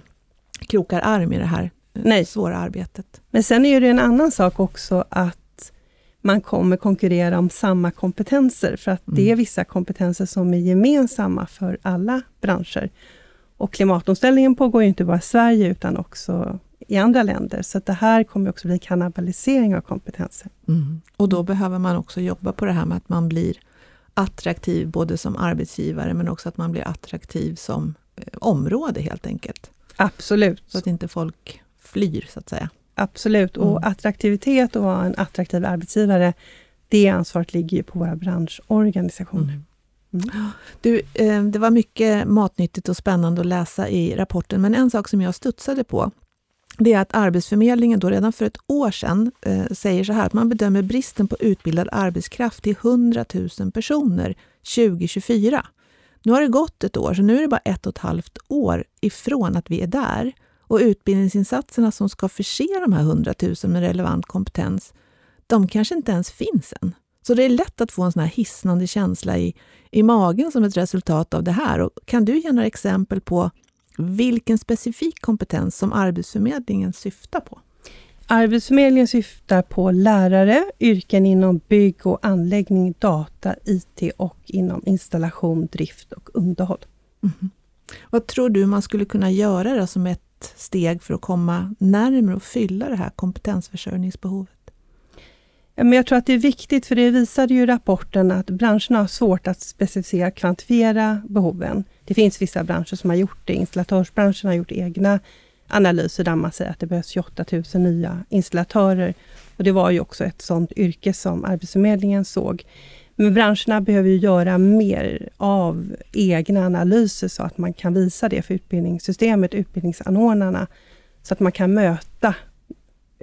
krokar 0.59 1.01
arm 1.03 1.33
i 1.33 1.37
det 1.37 1.45
här 1.45 1.63
eh, 1.93 2.01
Nej. 2.03 2.25
svåra 2.25 2.57
arbetet. 2.57 3.21
Men 3.31 3.43
sen 3.43 3.65
är 3.65 3.81
det 3.81 3.87
en 3.87 3.99
annan 3.99 4.31
sak 4.31 4.59
också 4.59 5.05
att 5.09 5.71
man 6.21 6.41
kommer 6.41 6.77
konkurrera 6.77 7.39
om 7.39 7.49
samma 7.49 7.91
kompetenser, 7.91 8.75
för 8.75 8.91
att 8.91 9.07
mm. 9.07 9.15
det 9.17 9.31
är 9.31 9.35
vissa 9.35 9.63
kompetenser 9.63 10.25
som 10.25 10.53
är 10.53 10.57
gemensamma 10.57 11.45
för 11.45 11.77
alla 11.81 12.21
branscher. 12.41 12.89
Och 13.57 13.73
klimatomställningen 13.73 14.55
pågår 14.55 14.81
ju 14.81 14.87
inte 14.87 15.05
bara 15.05 15.17
i 15.17 15.21
Sverige, 15.21 15.67
utan 15.67 15.97
också 15.97 16.59
i 16.87 16.97
andra 16.97 17.23
länder. 17.23 17.61
Så 17.61 17.79
det 17.79 17.93
här 17.93 18.23
kommer 18.23 18.49
också 18.49 18.67
bli 18.67 18.73
en 18.73 18.79
kannibalisering 18.79 19.75
av 19.75 19.81
kompetenser. 19.81 20.51
Mm. 20.67 21.01
Och 21.17 21.29
då 21.29 21.43
behöver 21.43 21.79
man 21.79 21.95
också 21.95 22.21
jobba 22.21 22.51
på 22.51 22.65
det 22.65 22.71
här 22.71 22.85
med 22.85 22.97
att 22.97 23.09
man 23.09 23.29
blir 23.29 23.55
attraktiv 24.17 24.87
både 24.87 25.17
som 25.17 25.35
arbetsgivare 25.37 26.13
men 26.13 26.29
också 26.29 26.49
att 26.49 26.57
man 26.57 26.71
blir 26.71 26.87
attraktiv 26.87 27.55
som 27.55 27.95
eh, 28.15 28.23
område 28.41 29.01
helt 29.01 29.27
enkelt. 29.27 29.71
Absolut. 29.95 30.63
Så 30.67 30.77
att 30.77 30.87
inte 30.87 31.07
folk 31.07 31.61
flyr 31.79 32.29
så 32.33 32.39
att 32.39 32.49
säga. 32.49 32.69
Absolut, 32.95 33.57
och 33.57 33.77
mm. 33.77 33.91
attraktivitet 33.91 34.75
och 34.75 34.83
vara 34.83 35.05
en 35.05 35.15
attraktiv 35.17 35.65
arbetsgivare, 35.65 36.33
det 36.87 37.09
ansvaret 37.09 37.53
ligger 37.53 37.77
ju 37.77 37.83
på 37.83 37.99
våra 37.99 38.15
branschorganisationer. 38.15 39.53
Mm. 39.53 39.63
Mm. 40.13 40.49
Du, 40.81 41.01
eh, 41.13 41.43
det 41.43 41.59
var 41.59 41.71
mycket 41.71 42.27
matnyttigt 42.27 42.89
och 42.89 42.97
spännande 42.97 43.41
att 43.41 43.47
läsa 43.47 43.89
i 43.89 44.15
rapporten, 44.15 44.61
men 44.61 44.75
en 44.75 44.91
sak 44.91 45.07
som 45.07 45.21
jag 45.21 45.35
studsade 45.35 45.83
på, 45.83 46.11
det 46.77 46.93
är 46.93 46.99
att 46.99 47.15
Arbetsförmedlingen 47.15 47.99
då 47.99 48.09
redan 48.09 48.33
för 48.33 48.45
ett 48.45 48.57
år 48.67 48.91
sedan 48.91 49.31
eh, 49.41 49.65
säger 49.71 50.03
så 50.03 50.13
här 50.13 50.25
att 50.25 50.33
man 50.33 50.49
bedömer 50.49 50.81
bristen 50.81 51.27
på 51.27 51.37
utbildad 51.39 51.89
arbetskraft 51.91 52.63
till 52.63 52.75
100 52.81 53.25
000 53.59 53.71
personer 53.71 54.35
2024. 54.75 55.65
Nu 56.23 56.31
har 56.31 56.41
det 56.41 56.47
gått 56.47 56.83
ett 56.83 56.97
år, 56.97 57.13
så 57.13 57.21
nu 57.21 57.37
är 57.37 57.41
det 57.41 57.47
bara 57.47 57.61
ett 57.65 57.85
och 57.85 57.93
ett 57.93 57.97
halvt 57.97 58.37
år 58.47 58.83
ifrån 59.01 59.57
att 59.57 59.71
vi 59.71 59.81
är 59.81 59.87
där. 59.87 60.33
Och 60.67 60.79
utbildningsinsatserna 60.79 61.91
som 61.91 62.09
ska 62.09 62.29
förse 62.29 62.67
de 62.81 62.93
här 62.93 63.01
100 63.01 63.33
000 63.41 63.55
med 63.63 63.81
relevant 63.81 64.25
kompetens, 64.25 64.93
de 65.47 65.67
kanske 65.67 65.95
inte 65.95 66.11
ens 66.11 66.31
finns 66.31 66.73
än. 66.81 66.95
Så 67.27 67.33
det 67.33 67.43
är 67.43 67.49
lätt 67.49 67.81
att 67.81 67.91
få 67.91 68.03
en 68.03 68.11
sån 68.11 68.21
här 68.21 68.29
hisnande 68.29 68.87
känsla 68.87 69.37
i, 69.37 69.55
i 69.91 70.03
magen 70.03 70.51
som 70.51 70.63
ett 70.63 70.77
resultat 70.77 71.33
av 71.33 71.43
det 71.43 71.51
här. 71.51 71.79
Och 71.79 71.91
kan 72.05 72.25
du 72.25 72.39
ge 72.39 72.51
några 72.51 72.67
exempel 72.67 73.21
på 73.21 73.51
vilken 73.97 74.57
specifik 74.57 75.21
kompetens 75.21 75.77
som 75.77 75.93
Arbetsförmedlingen 75.93 76.93
syftar 76.93 77.39
på? 77.39 77.59
Arbetsförmedlingen 78.27 79.07
syftar 79.07 79.61
på 79.61 79.91
lärare, 79.91 80.65
yrken 80.79 81.25
inom 81.25 81.61
bygg 81.67 82.07
och 82.07 82.25
anläggning, 82.25 82.93
data, 82.99 83.55
IT 83.65 84.11
och 84.17 84.37
inom 84.45 84.81
installation, 84.85 85.67
drift 85.71 86.11
och 86.11 86.29
underhåll. 86.33 86.85
Mm. 87.23 87.49
Vad 88.09 88.27
tror 88.27 88.49
du 88.49 88.65
man 88.65 88.81
skulle 88.81 89.05
kunna 89.05 89.31
göra 89.31 89.87
som 89.87 90.07
ett 90.07 90.53
steg 90.55 91.03
för 91.03 91.13
att 91.13 91.21
komma 91.21 91.75
närmare 91.79 92.35
och 92.35 92.43
fylla 92.43 92.89
det 92.89 92.95
här 92.95 93.09
kompetensförsörjningsbehovet? 93.09 94.54
Men 95.75 95.93
jag 95.93 96.05
tror 96.05 96.17
att 96.17 96.25
det 96.25 96.33
är 96.33 96.37
viktigt, 96.37 96.85
för 96.85 96.95
det 96.95 97.11
visade 97.11 97.53
ju 97.53 97.65
rapporten 97.65 98.31
att 98.31 98.49
branscherna 98.49 98.99
har 98.99 99.07
svårt 99.07 99.47
att 99.47 99.61
specificera, 99.61 100.31
kvantifiera 100.31 101.21
behoven. 101.29 101.83
Det 102.05 102.13
finns 102.13 102.41
vissa 102.41 102.63
branscher 102.63 102.95
som 102.95 103.09
har 103.09 103.17
gjort 103.17 103.39
det. 103.45 103.53
Installatörsbranschen 103.53 104.47
har 104.47 104.55
gjort 104.55 104.71
egna 104.71 105.19
analyser 105.67 106.23
där 106.23 106.35
man 106.35 106.51
säger 106.51 106.71
att 106.71 106.79
det 106.79 106.87
behövs 106.87 107.07
28 107.07 107.45
000 107.51 107.63
nya 107.73 108.23
installatörer. 108.29 109.13
Och 109.57 109.63
Det 109.63 109.71
var 109.71 109.91
ju 109.91 109.99
också 109.99 110.23
ett 110.23 110.41
sådant 110.41 110.71
yrke 110.71 111.13
som 111.13 111.45
Arbetsförmedlingen 111.45 112.25
såg. 112.25 112.63
Men 113.15 113.33
branscherna 113.33 113.81
behöver 113.81 114.09
ju 114.09 114.17
göra 114.17 114.57
mer 114.57 115.29
av 115.37 115.95
egna 116.13 116.65
analyser 116.65 117.27
så 117.27 117.43
att 117.43 117.57
man 117.57 117.73
kan 117.73 117.93
visa 117.93 118.29
det 118.29 118.41
för 118.41 118.53
utbildningssystemet, 118.53 119.53
utbildningsanordnarna, 119.53 120.67
så 121.23 121.33
att 121.33 121.39
man 121.39 121.51
kan 121.51 121.73
möta, 121.73 122.35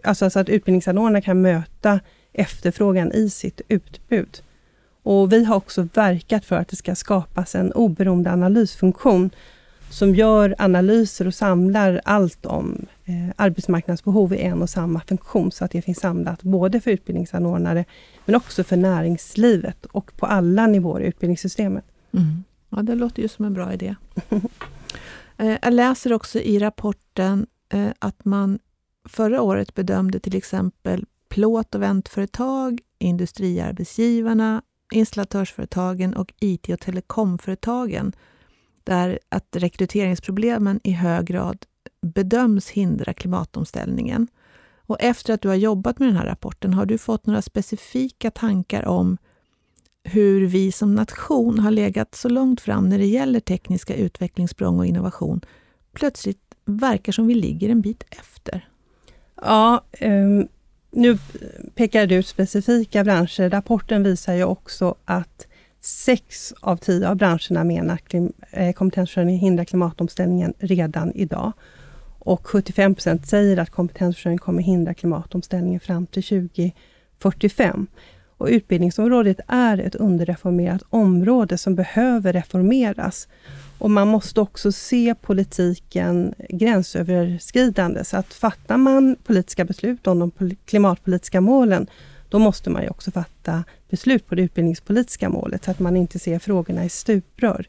alltså 0.04 0.30
så 0.30 0.38
att 0.38 0.48
utbildningsanordnarna 0.48 1.20
kan 1.20 1.42
möta 1.42 2.00
efterfrågan 2.32 3.12
i 3.12 3.30
sitt 3.30 3.60
utbud. 3.68 4.42
Och 5.02 5.32
Vi 5.32 5.44
har 5.44 5.56
också 5.56 5.88
verkat 5.94 6.44
för 6.44 6.56
att 6.56 6.68
det 6.68 6.76
ska 6.76 6.94
skapas 6.94 7.54
en 7.54 7.72
oberoende 7.72 8.32
analysfunktion 8.32 9.30
som 9.90 10.14
gör 10.14 10.54
analyser 10.58 11.26
och 11.26 11.34
samlar 11.34 12.00
allt 12.04 12.46
om 12.46 12.86
eh, 13.04 13.34
arbetsmarknadsbehov 13.36 14.34
i 14.34 14.38
en 14.38 14.62
och 14.62 14.70
samma 14.70 15.00
funktion, 15.00 15.52
så 15.52 15.64
att 15.64 15.70
det 15.70 15.82
finns 15.82 16.00
samlat 16.00 16.42
både 16.42 16.80
för 16.80 16.90
utbildningsanordnare, 16.90 17.84
men 18.24 18.34
också 18.34 18.64
för 18.64 18.76
näringslivet 18.76 19.86
och 19.86 20.16
på 20.16 20.26
alla 20.26 20.66
nivåer 20.66 21.00
i 21.00 21.06
utbildningssystemet. 21.06 21.84
Mm. 22.12 22.44
Ja, 22.68 22.82
det 22.82 22.94
låter 22.94 23.22
ju 23.22 23.28
som 23.28 23.44
en 23.44 23.54
bra 23.54 23.72
idé. 23.72 23.94
eh, 25.38 25.56
jag 25.62 25.72
läser 25.72 26.12
också 26.12 26.38
i 26.38 26.58
rapporten 26.58 27.46
eh, 27.68 27.88
att 27.98 28.24
man 28.24 28.58
förra 29.08 29.42
året 29.42 29.74
bedömde 29.74 30.20
till 30.20 30.36
exempel 30.36 31.06
plåt 31.32 31.74
och 31.74 31.82
väntföretag, 31.82 32.80
industriarbetsgivarna, 32.98 34.62
installatörsföretagen 34.92 36.14
och 36.14 36.32
IT 36.40 36.68
och 36.68 36.80
telekomföretagen 36.80 38.12
där 38.84 39.18
att 39.28 39.56
rekryteringsproblemen 39.56 40.80
i 40.84 40.92
hög 40.92 41.26
grad 41.26 41.66
bedöms 42.02 42.68
hindra 42.68 43.12
klimatomställningen. 43.12 44.28
Och 44.86 44.96
efter 45.00 45.34
att 45.34 45.40
du 45.40 45.48
har 45.48 45.54
jobbat 45.54 45.98
med 45.98 46.08
den 46.08 46.16
här 46.16 46.26
rapporten, 46.26 46.74
har 46.74 46.86
du 46.86 46.98
fått 46.98 47.26
några 47.26 47.42
specifika 47.42 48.30
tankar 48.30 48.84
om 48.84 49.18
hur 50.04 50.46
vi 50.46 50.72
som 50.72 50.94
nation 50.94 51.58
har 51.58 51.70
legat 51.70 52.14
så 52.14 52.28
långt 52.28 52.60
fram 52.60 52.88
när 52.88 52.98
det 52.98 53.06
gäller 53.06 53.40
tekniska 53.40 53.94
utvecklingssprång 53.94 54.78
och 54.78 54.86
innovation, 54.86 55.40
plötsligt 55.92 56.54
verkar 56.64 57.12
som 57.12 57.26
vi 57.26 57.34
ligger 57.34 57.68
en 57.68 57.80
bit 57.80 58.04
efter? 58.10 58.68
Ja, 59.34 59.84
um, 60.00 60.48
nu 60.92 61.18
pekar 61.74 62.06
du 62.06 62.14
ut 62.14 62.26
specifika 62.26 63.04
branscher. 63.04 63.50
Rapporten 63.50 64.02
visar 64.02 64.34
ju 64.34 64.44
också 64.44 64.94
att 65.04 65.46
Sex 65.84 66.54
av 66.60 66.76
tio 66.76 67.08
av 67.08 67.16
branscherna 67.16 67.64
menar 67.64 67.94
att 67.94 68.14
eh, 68.50 68.72
kompetensförsörjning 68.72 69.38
hindrar 69.38 69.64
klimatomställningen 69.64 70.54
redan 70.58 71.12
idag. 71.14 71.52
Och 72.18 72.46
75% 72.46 73.22
säger 73.22 73.56
att 73.56 73.70
kompetensförsörjning 73.70 74.38
kommer 74.38 74.62
hindra 74.62 74.94
klimatomställningen 74.94 75.80
fram 75.80 76.06
till 76.06 76.22
2045. 76.22 77.86
Och 78.36 78.46
utbildningsområdet 78.46 79.40
är 79.48 79.78
ett 79.78 79.94
underreformerat 79.94 80.82
område 80.90 81.58
som 81.58 81.74
behöver 81.74 82.32
reformeras. 82.32 83.28
Och 83.82 83.90
man 83.90 84.08
måste 84.08 84.40
också 84.40 84.72
se 84.72 85.14
politiken 85.14 86.34
gränsöverskridande. 86.48 88.04
Så 88.04 88.16
att 88.16 88.34
fattar 88.34 88.76
man 88.76 89.16
politiska 89.24 89.64
beslut 89.64 90.06
om 90.06 90.18
de 90.18 90.56
klimatpolitiska 90.64 91.40
målen, 91.40 91.86
då 92.28 92.38
måste 92.38 92.70
man 92.70 92.82
ju 92.82 92.88
också 92.88 93.10
fatta 93.10 93.64
beslut 93.90 94.26
på 94.26 94.34
det 94.34 94.42
utbildningspolitiska 94.42 95.28
målet, 95.28 95.64
så 95.64 95.70
att 95.70 95.78
man 95.78 95.96
inte 95.96 96.18
ser 96.18 96.38
frågorna 96.38 96.84
i 96.84 96.88
stuprör. 96.88 97.68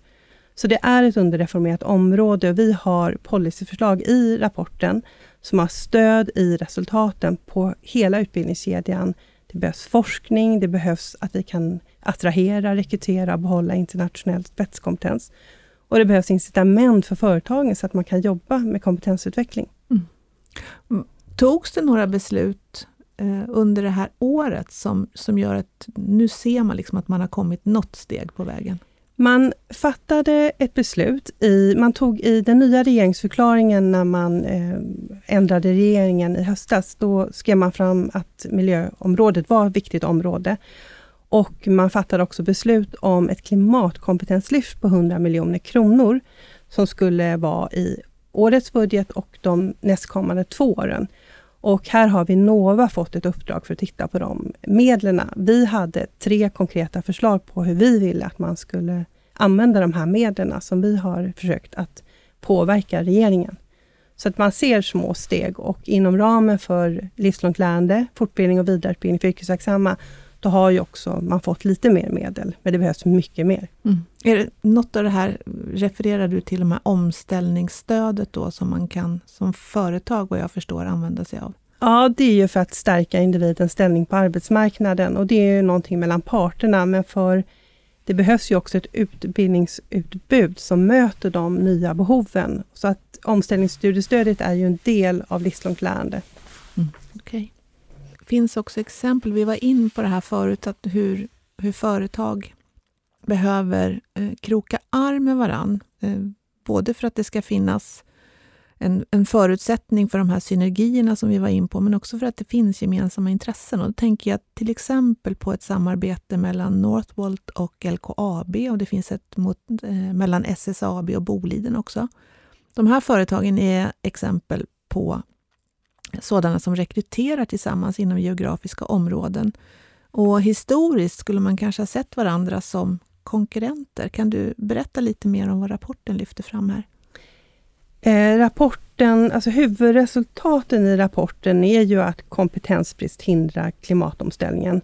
Så 0.56 0.68
det 0.68 0.80
är 0.82 1.04
ett 1.04 1.18
underreformerat 1.18 1.84
område 1.84 2.50
och 2.50 2.60
vi 2.60 2.74
har 2.74 3.18
policyförslag 3.24 4.02
i 4.02 4.38
rapporten 4.38 5.02
som 5.42 5.60
har 5.60 5.68
stöd 5.68 6.30
i 6.36 6.58
resultaten 6.58 7.38
på 7.46 7.76
hela 7.82 8.20
utbildningskedjan. 8.20 9.14
Det 9.52 9.60
behövs 9.60 9.88
forskning, 9.88 10.60
det 10.60 10.68
behövs 10.68 11.16
att 11.20 11.36
vi 11.36 11.44
kan 11.44 11.80
attrahera, 12.00 12.76
rekrytera 12.76 13.34
och 13.34 13.40
behålla 13.40 13.76
internationell 13.76 14.46
spetskompetens. 14.46 15.32
Och 15.88 15.98
det 15.98 16.06
behövs 16.06 16.32
incitament 16.32 17.06
för 17.06 17.16
företagen 17.16 17.76
så 17.76 17.86
att 17.86 17.94
man 17.94 18.04
kan 18.04 18.22
jobba 18.22 18.58
med 18.58 18.84
kompetensutveckling. 18.84 19.70
Mm. 19.92 21.06
Togs 21.36 21.72
det 21.72 21.82
några 21.82 22.08
beslut 22.08 22.88
eh, 23.18 23.44
under 23.48 23.84
det 23.84 23.90
här 23.90 24.10
året 24.20 24.72
som, 24.72 25.08
som 25.14 25.40
gör 25.40 25.56
att 25.56 25.88
nu 25.96 26.28
ser 26.28 26.64
man 26.64 26.78
liksom 26.78 26.98
att 26.98 27.08
man 27.08 27.22
har 27.22 27.28
kommit 27.28 27.66
något 27.66 27.96
steg 27.96 28.34
på 28.34 28.44
vägen? 28.44 28.80
Man 29.16 29.54
fattade 29.70 30.52
ett 30.58 30.74
beslut, 30.74 31.44
i, 31.44 31.76
man 31.78 31.94
tog 31.94 32.20
i 32.20 32.42
den 32.42 32.60
nya 32.60 32.84
regeringsförklaringen 32.84 33.92
när 33.92 34.04
man 34.04 34.46
eh, 34.46 34.78
ändrade 35.26 35.70
regeringen 35.70 36.36
i 36.36 36.44
höstas, 36.44 36.96
då 36.96 37.30
skrev 37.32 37.58
man 37.58 37.72
fram 37.72 38.10
att 38.14 38.46
miljöområdet 38.52 39.50
var 39.50 39.68
ett 39.68 39.76
viktigt 39.76 40.04
område. 40.04 40.58
Och 41.34 41.68
man 41.68 41.90
fattade 41.90 42.24
också 42.24 42.44
beslut 42.44 42.96
om 42.96 43.30
ett 43.30 43.42
klimatkompetenslyft 43.42 44.82
på 44.82 44.88
100 44.88 45.20
miljoner 45.20 45.58
kronor, 45.58 46.20
som 46.70 46.88
skulle 46.88 47.38
vara 47.38 47.72
i 47.72 48.02
årets 48.32 48.74
budget 48.74 49.12
och 49.12 49.40
de 49.42 49.74
nästkommande 49.82 50.44
två 50.44 50.74
åren. 50.74 51.08
Och 51.62 51.90
här 51.90 52.08
har 52.08 52.26
Vinnova 52.26 52.90
fått 52.90 53.16
ett 53.16 53.26
uppdrag 53.26 53.66
för 53.66 53.74
att 53.74 53.80
titta 53.80 54.08
på 54.08 54.20
de 54.20 54.54
medlen. 54.62 55.22
Vi 55.36 55.66
hade 55.66 56.08
tre 56.20 56.50
konkreta 56.50 57.02
förslag 57.02 57.46
på 57.46 57.64
hur 57.64 57.76
vi 57.76 58.00
ville 58.00 58.26
att 58.26 58.40
man 58.40 58.58
skulle 58.58 59.06
använda 59.34 59.82
de 59.82 59.94
här 59.94 60.06
medlen 60.06 60.62
som 60.62 60.82
vi 60.82 60.98
har 60.98 61.34
försökt 61.38 61.76
att 61.76 62.04
påverka 62.42 63.04
regeringen. 63.04 63.58
Så 64.16 64.30
att 64.30 64.38
man 64.38 64.52
ser 64.52 64.82
små 64.82 65.14
steg 65.14 65.60
och 65.60 65.80
inom 65.84 66.18
ramen 66.18 66.60
för 66.60 67.10
livslångt 67.16 67.60
lärande, 67.60 68.06
fortbildning 68.16 68.60
och 68.60 68.68
vidareutbildning 68.68 69.20
för 69.20 69.28
yrkesverksamma, 69.28 69.98
då 70.44 70.50
har 70.50 70.70
ju 70.70 70.80
också 70.80 71.20
man 71.22 71.42
fått 71.42 71.66
lite 71.66 71.90
mer 71.90 72.10
medel, 72.10 72.56
men 72.64 72.74
det 72.74 72.80
behövs 72.80 73.06
mycket 73.06 73.46
mer. 73.46 73.68
Mm. 73.86 73.98
Är 74.24 74.38
det 74.38 74.50
något 74.62 74.96
av 74.96 75.04
det 75.04 75.10
här, 75.10 75.38
refererar 75.74 76.28
du 76.28 76.42
till 76.42 76.60
de 76.60 76.72
här 76.72 76.82
omställningsstödet 76.84 78.34
då 78.34 78.52
som 78.52 78.70
man 78.70 78.88
kan 78.88 79.20
som 79.26 79.54
företag, 79.54 80.30
vad 80.30 80.40
jag 80.40 80.52
förstår, 80.52 80.86
använda 80.86 81.26
sig 81.26 81.40
av? 81.40 81.54
Ja, 81.80 82.14
det 82.18 82.24
är 82.24 82.34
ju 82.34 82.48
för 82.48 82.60
att 82.60 82.74
stärka 82.74 83.22
individens 83.22 83.72
ställning 83.72 84.06
på 84.06 84.16
arbetsmarknaden 84.16 85.18
och 85.18 85.28
det 85.28 85.36
är 85.36 85.56
ju 85.56 85.62
någonting 85.62 86.00
mellan 86.00 86.22
parterna, 86.22 86.86
men 86.86 87.04
för 87.04 87.44
det 88.06 88.14
behövs 88.14 88.52
ju 88.52 88.56
också 88.56 88.78
ett 88.78 88.88
utbildningsutbud 88.92 90.60
som 90.60 90.86
möter 90.86 91.30
de 91.30 91.56
nya 91.56 91.94
behoven. 91.94 92.64
Så 92.74 92.88
att 92.88 93.20
omställningsstudiestödet 93.24 94.42
är 94.42 94.54
ju 94.54 94.66
en 94.66 94.80
del 94.84 95.24
av 95.28 95.42
livslångt 95.42 95.82
lärande. 95.82 96.22
Mm, 96.78 96.90
okay. 97.16 97.50
Det 98.24 98.30
finns 98.30 98.58
också 98.58 98.80
exempel, 98.80 99.34
vi 99.34 99.44
var 99.44 99.64
in 99.64 99.90
på 99.90 100.02
det 100.02 100.08
här 100.08 100.22
förut, 100.22 100.68
att 100.68 100.80
hur, 100.82 101.28
hur 101.58 101.72
företag 101.72 102.56
behöver 103.26 104.02
eh, 104.14 104.32
kroka 104.42 104.80
arm 104.90 105.24
med 105.24 105.38
varann. 105.38 105.80
Eh, 106.00 106.20
både 106.66 106.94
för 106.94 107.08
att 107.08 107.16
det 107.16 107.24
ska 107.24 107.42
finnas 107.42 108.04
en, 108.78 109.06
en 109.12 109.26
förutsättning 109.26 110.10
för 110.10 110.18
de 110.18 110.30
här 110.30 110.40
synergierna 110.40 111.16
som 111.16 111.30
vi 111.30 111.38
var 111.38 111.48
in 111.48 111.68
på, 111.68 111.80
men 111.80 111.94
också 111.94 112.20
för 112.20 112.26
att 112.26 112.38
det 112.38 112.50
finns 112.50 112.82
gemensamma 112.82 113.30
intressen. 113.30 113.82
Och 113.82 113.88
då 113.88 113.94
tänker 113.94 114.32
jag 114.32 114.40
till 114.54 114.70
exempel 114.70 115.36
på 115.36 115.54
ett 115.54 115.64
samarbete 115.64 116.38
mellan 116.38 116.82
Northvolt 116.82 117.50
och 117.50 117.86
LKAB 117.86 118.56
och 118.72 118.78
det 118.78 118.86
finns 118.86 119.12
ett 119.12 119.38
mot, 119.38 119.58
eh, 119.84 120.14
mellan 120.14 120.46
SSAB 120.46 121.10
och 121.10 121.22
Boliden 121.22 121.76
också. 121.76 122.08
De 122.76 122.88
här 122.88 123.02
företagen 123.02 123.58
är 123.58 123.92
exempel 124.02 124.66
på 124.88 125.22
sådana 126.22 126.60
som 126.60 126.76
rekryterar 126.76 127.46
tillsammans 127.46 128.00
inom 128.00 128.20
geografiska 128.20 128.86
områden. 128.86 129.52
Och 130.12 130.42
historiskt 130.42 131.20
skulle 131.20 131.40
man 131.40 131.58
kanske 131.58 131.82
ha 131.82 131.88
sett 131.88 132.18
varandra 132.18 132.62
som 132.62 133.00
konkurrenter. 133.24 134.10
Kan 134.10 134.30
du 134.30 134.54
berätta 134.58 135.02
lite 135.02 135.28
mer 135.28 135.50
om 135.50 135.62
vad 135.62 135.72
rapporten 135.72 136.18
lyfter 136.18 136.44
fram 136.44 136.70
här? 136.70 136.84
Eh, 138.02 138.38
rapporten, 138.38 139.32
alltså 139.32 139.50
huvudresultaten 139.50 140.86
i 140.86 140.98
rapporten 140.98 141.64
är 141.64 141.82
ju 141.82 142.02
att 142.02 142.30
kompetensbrist 142.30 143.22
hindrar 143.22 143.72
klimatomställningen 143.72 144.82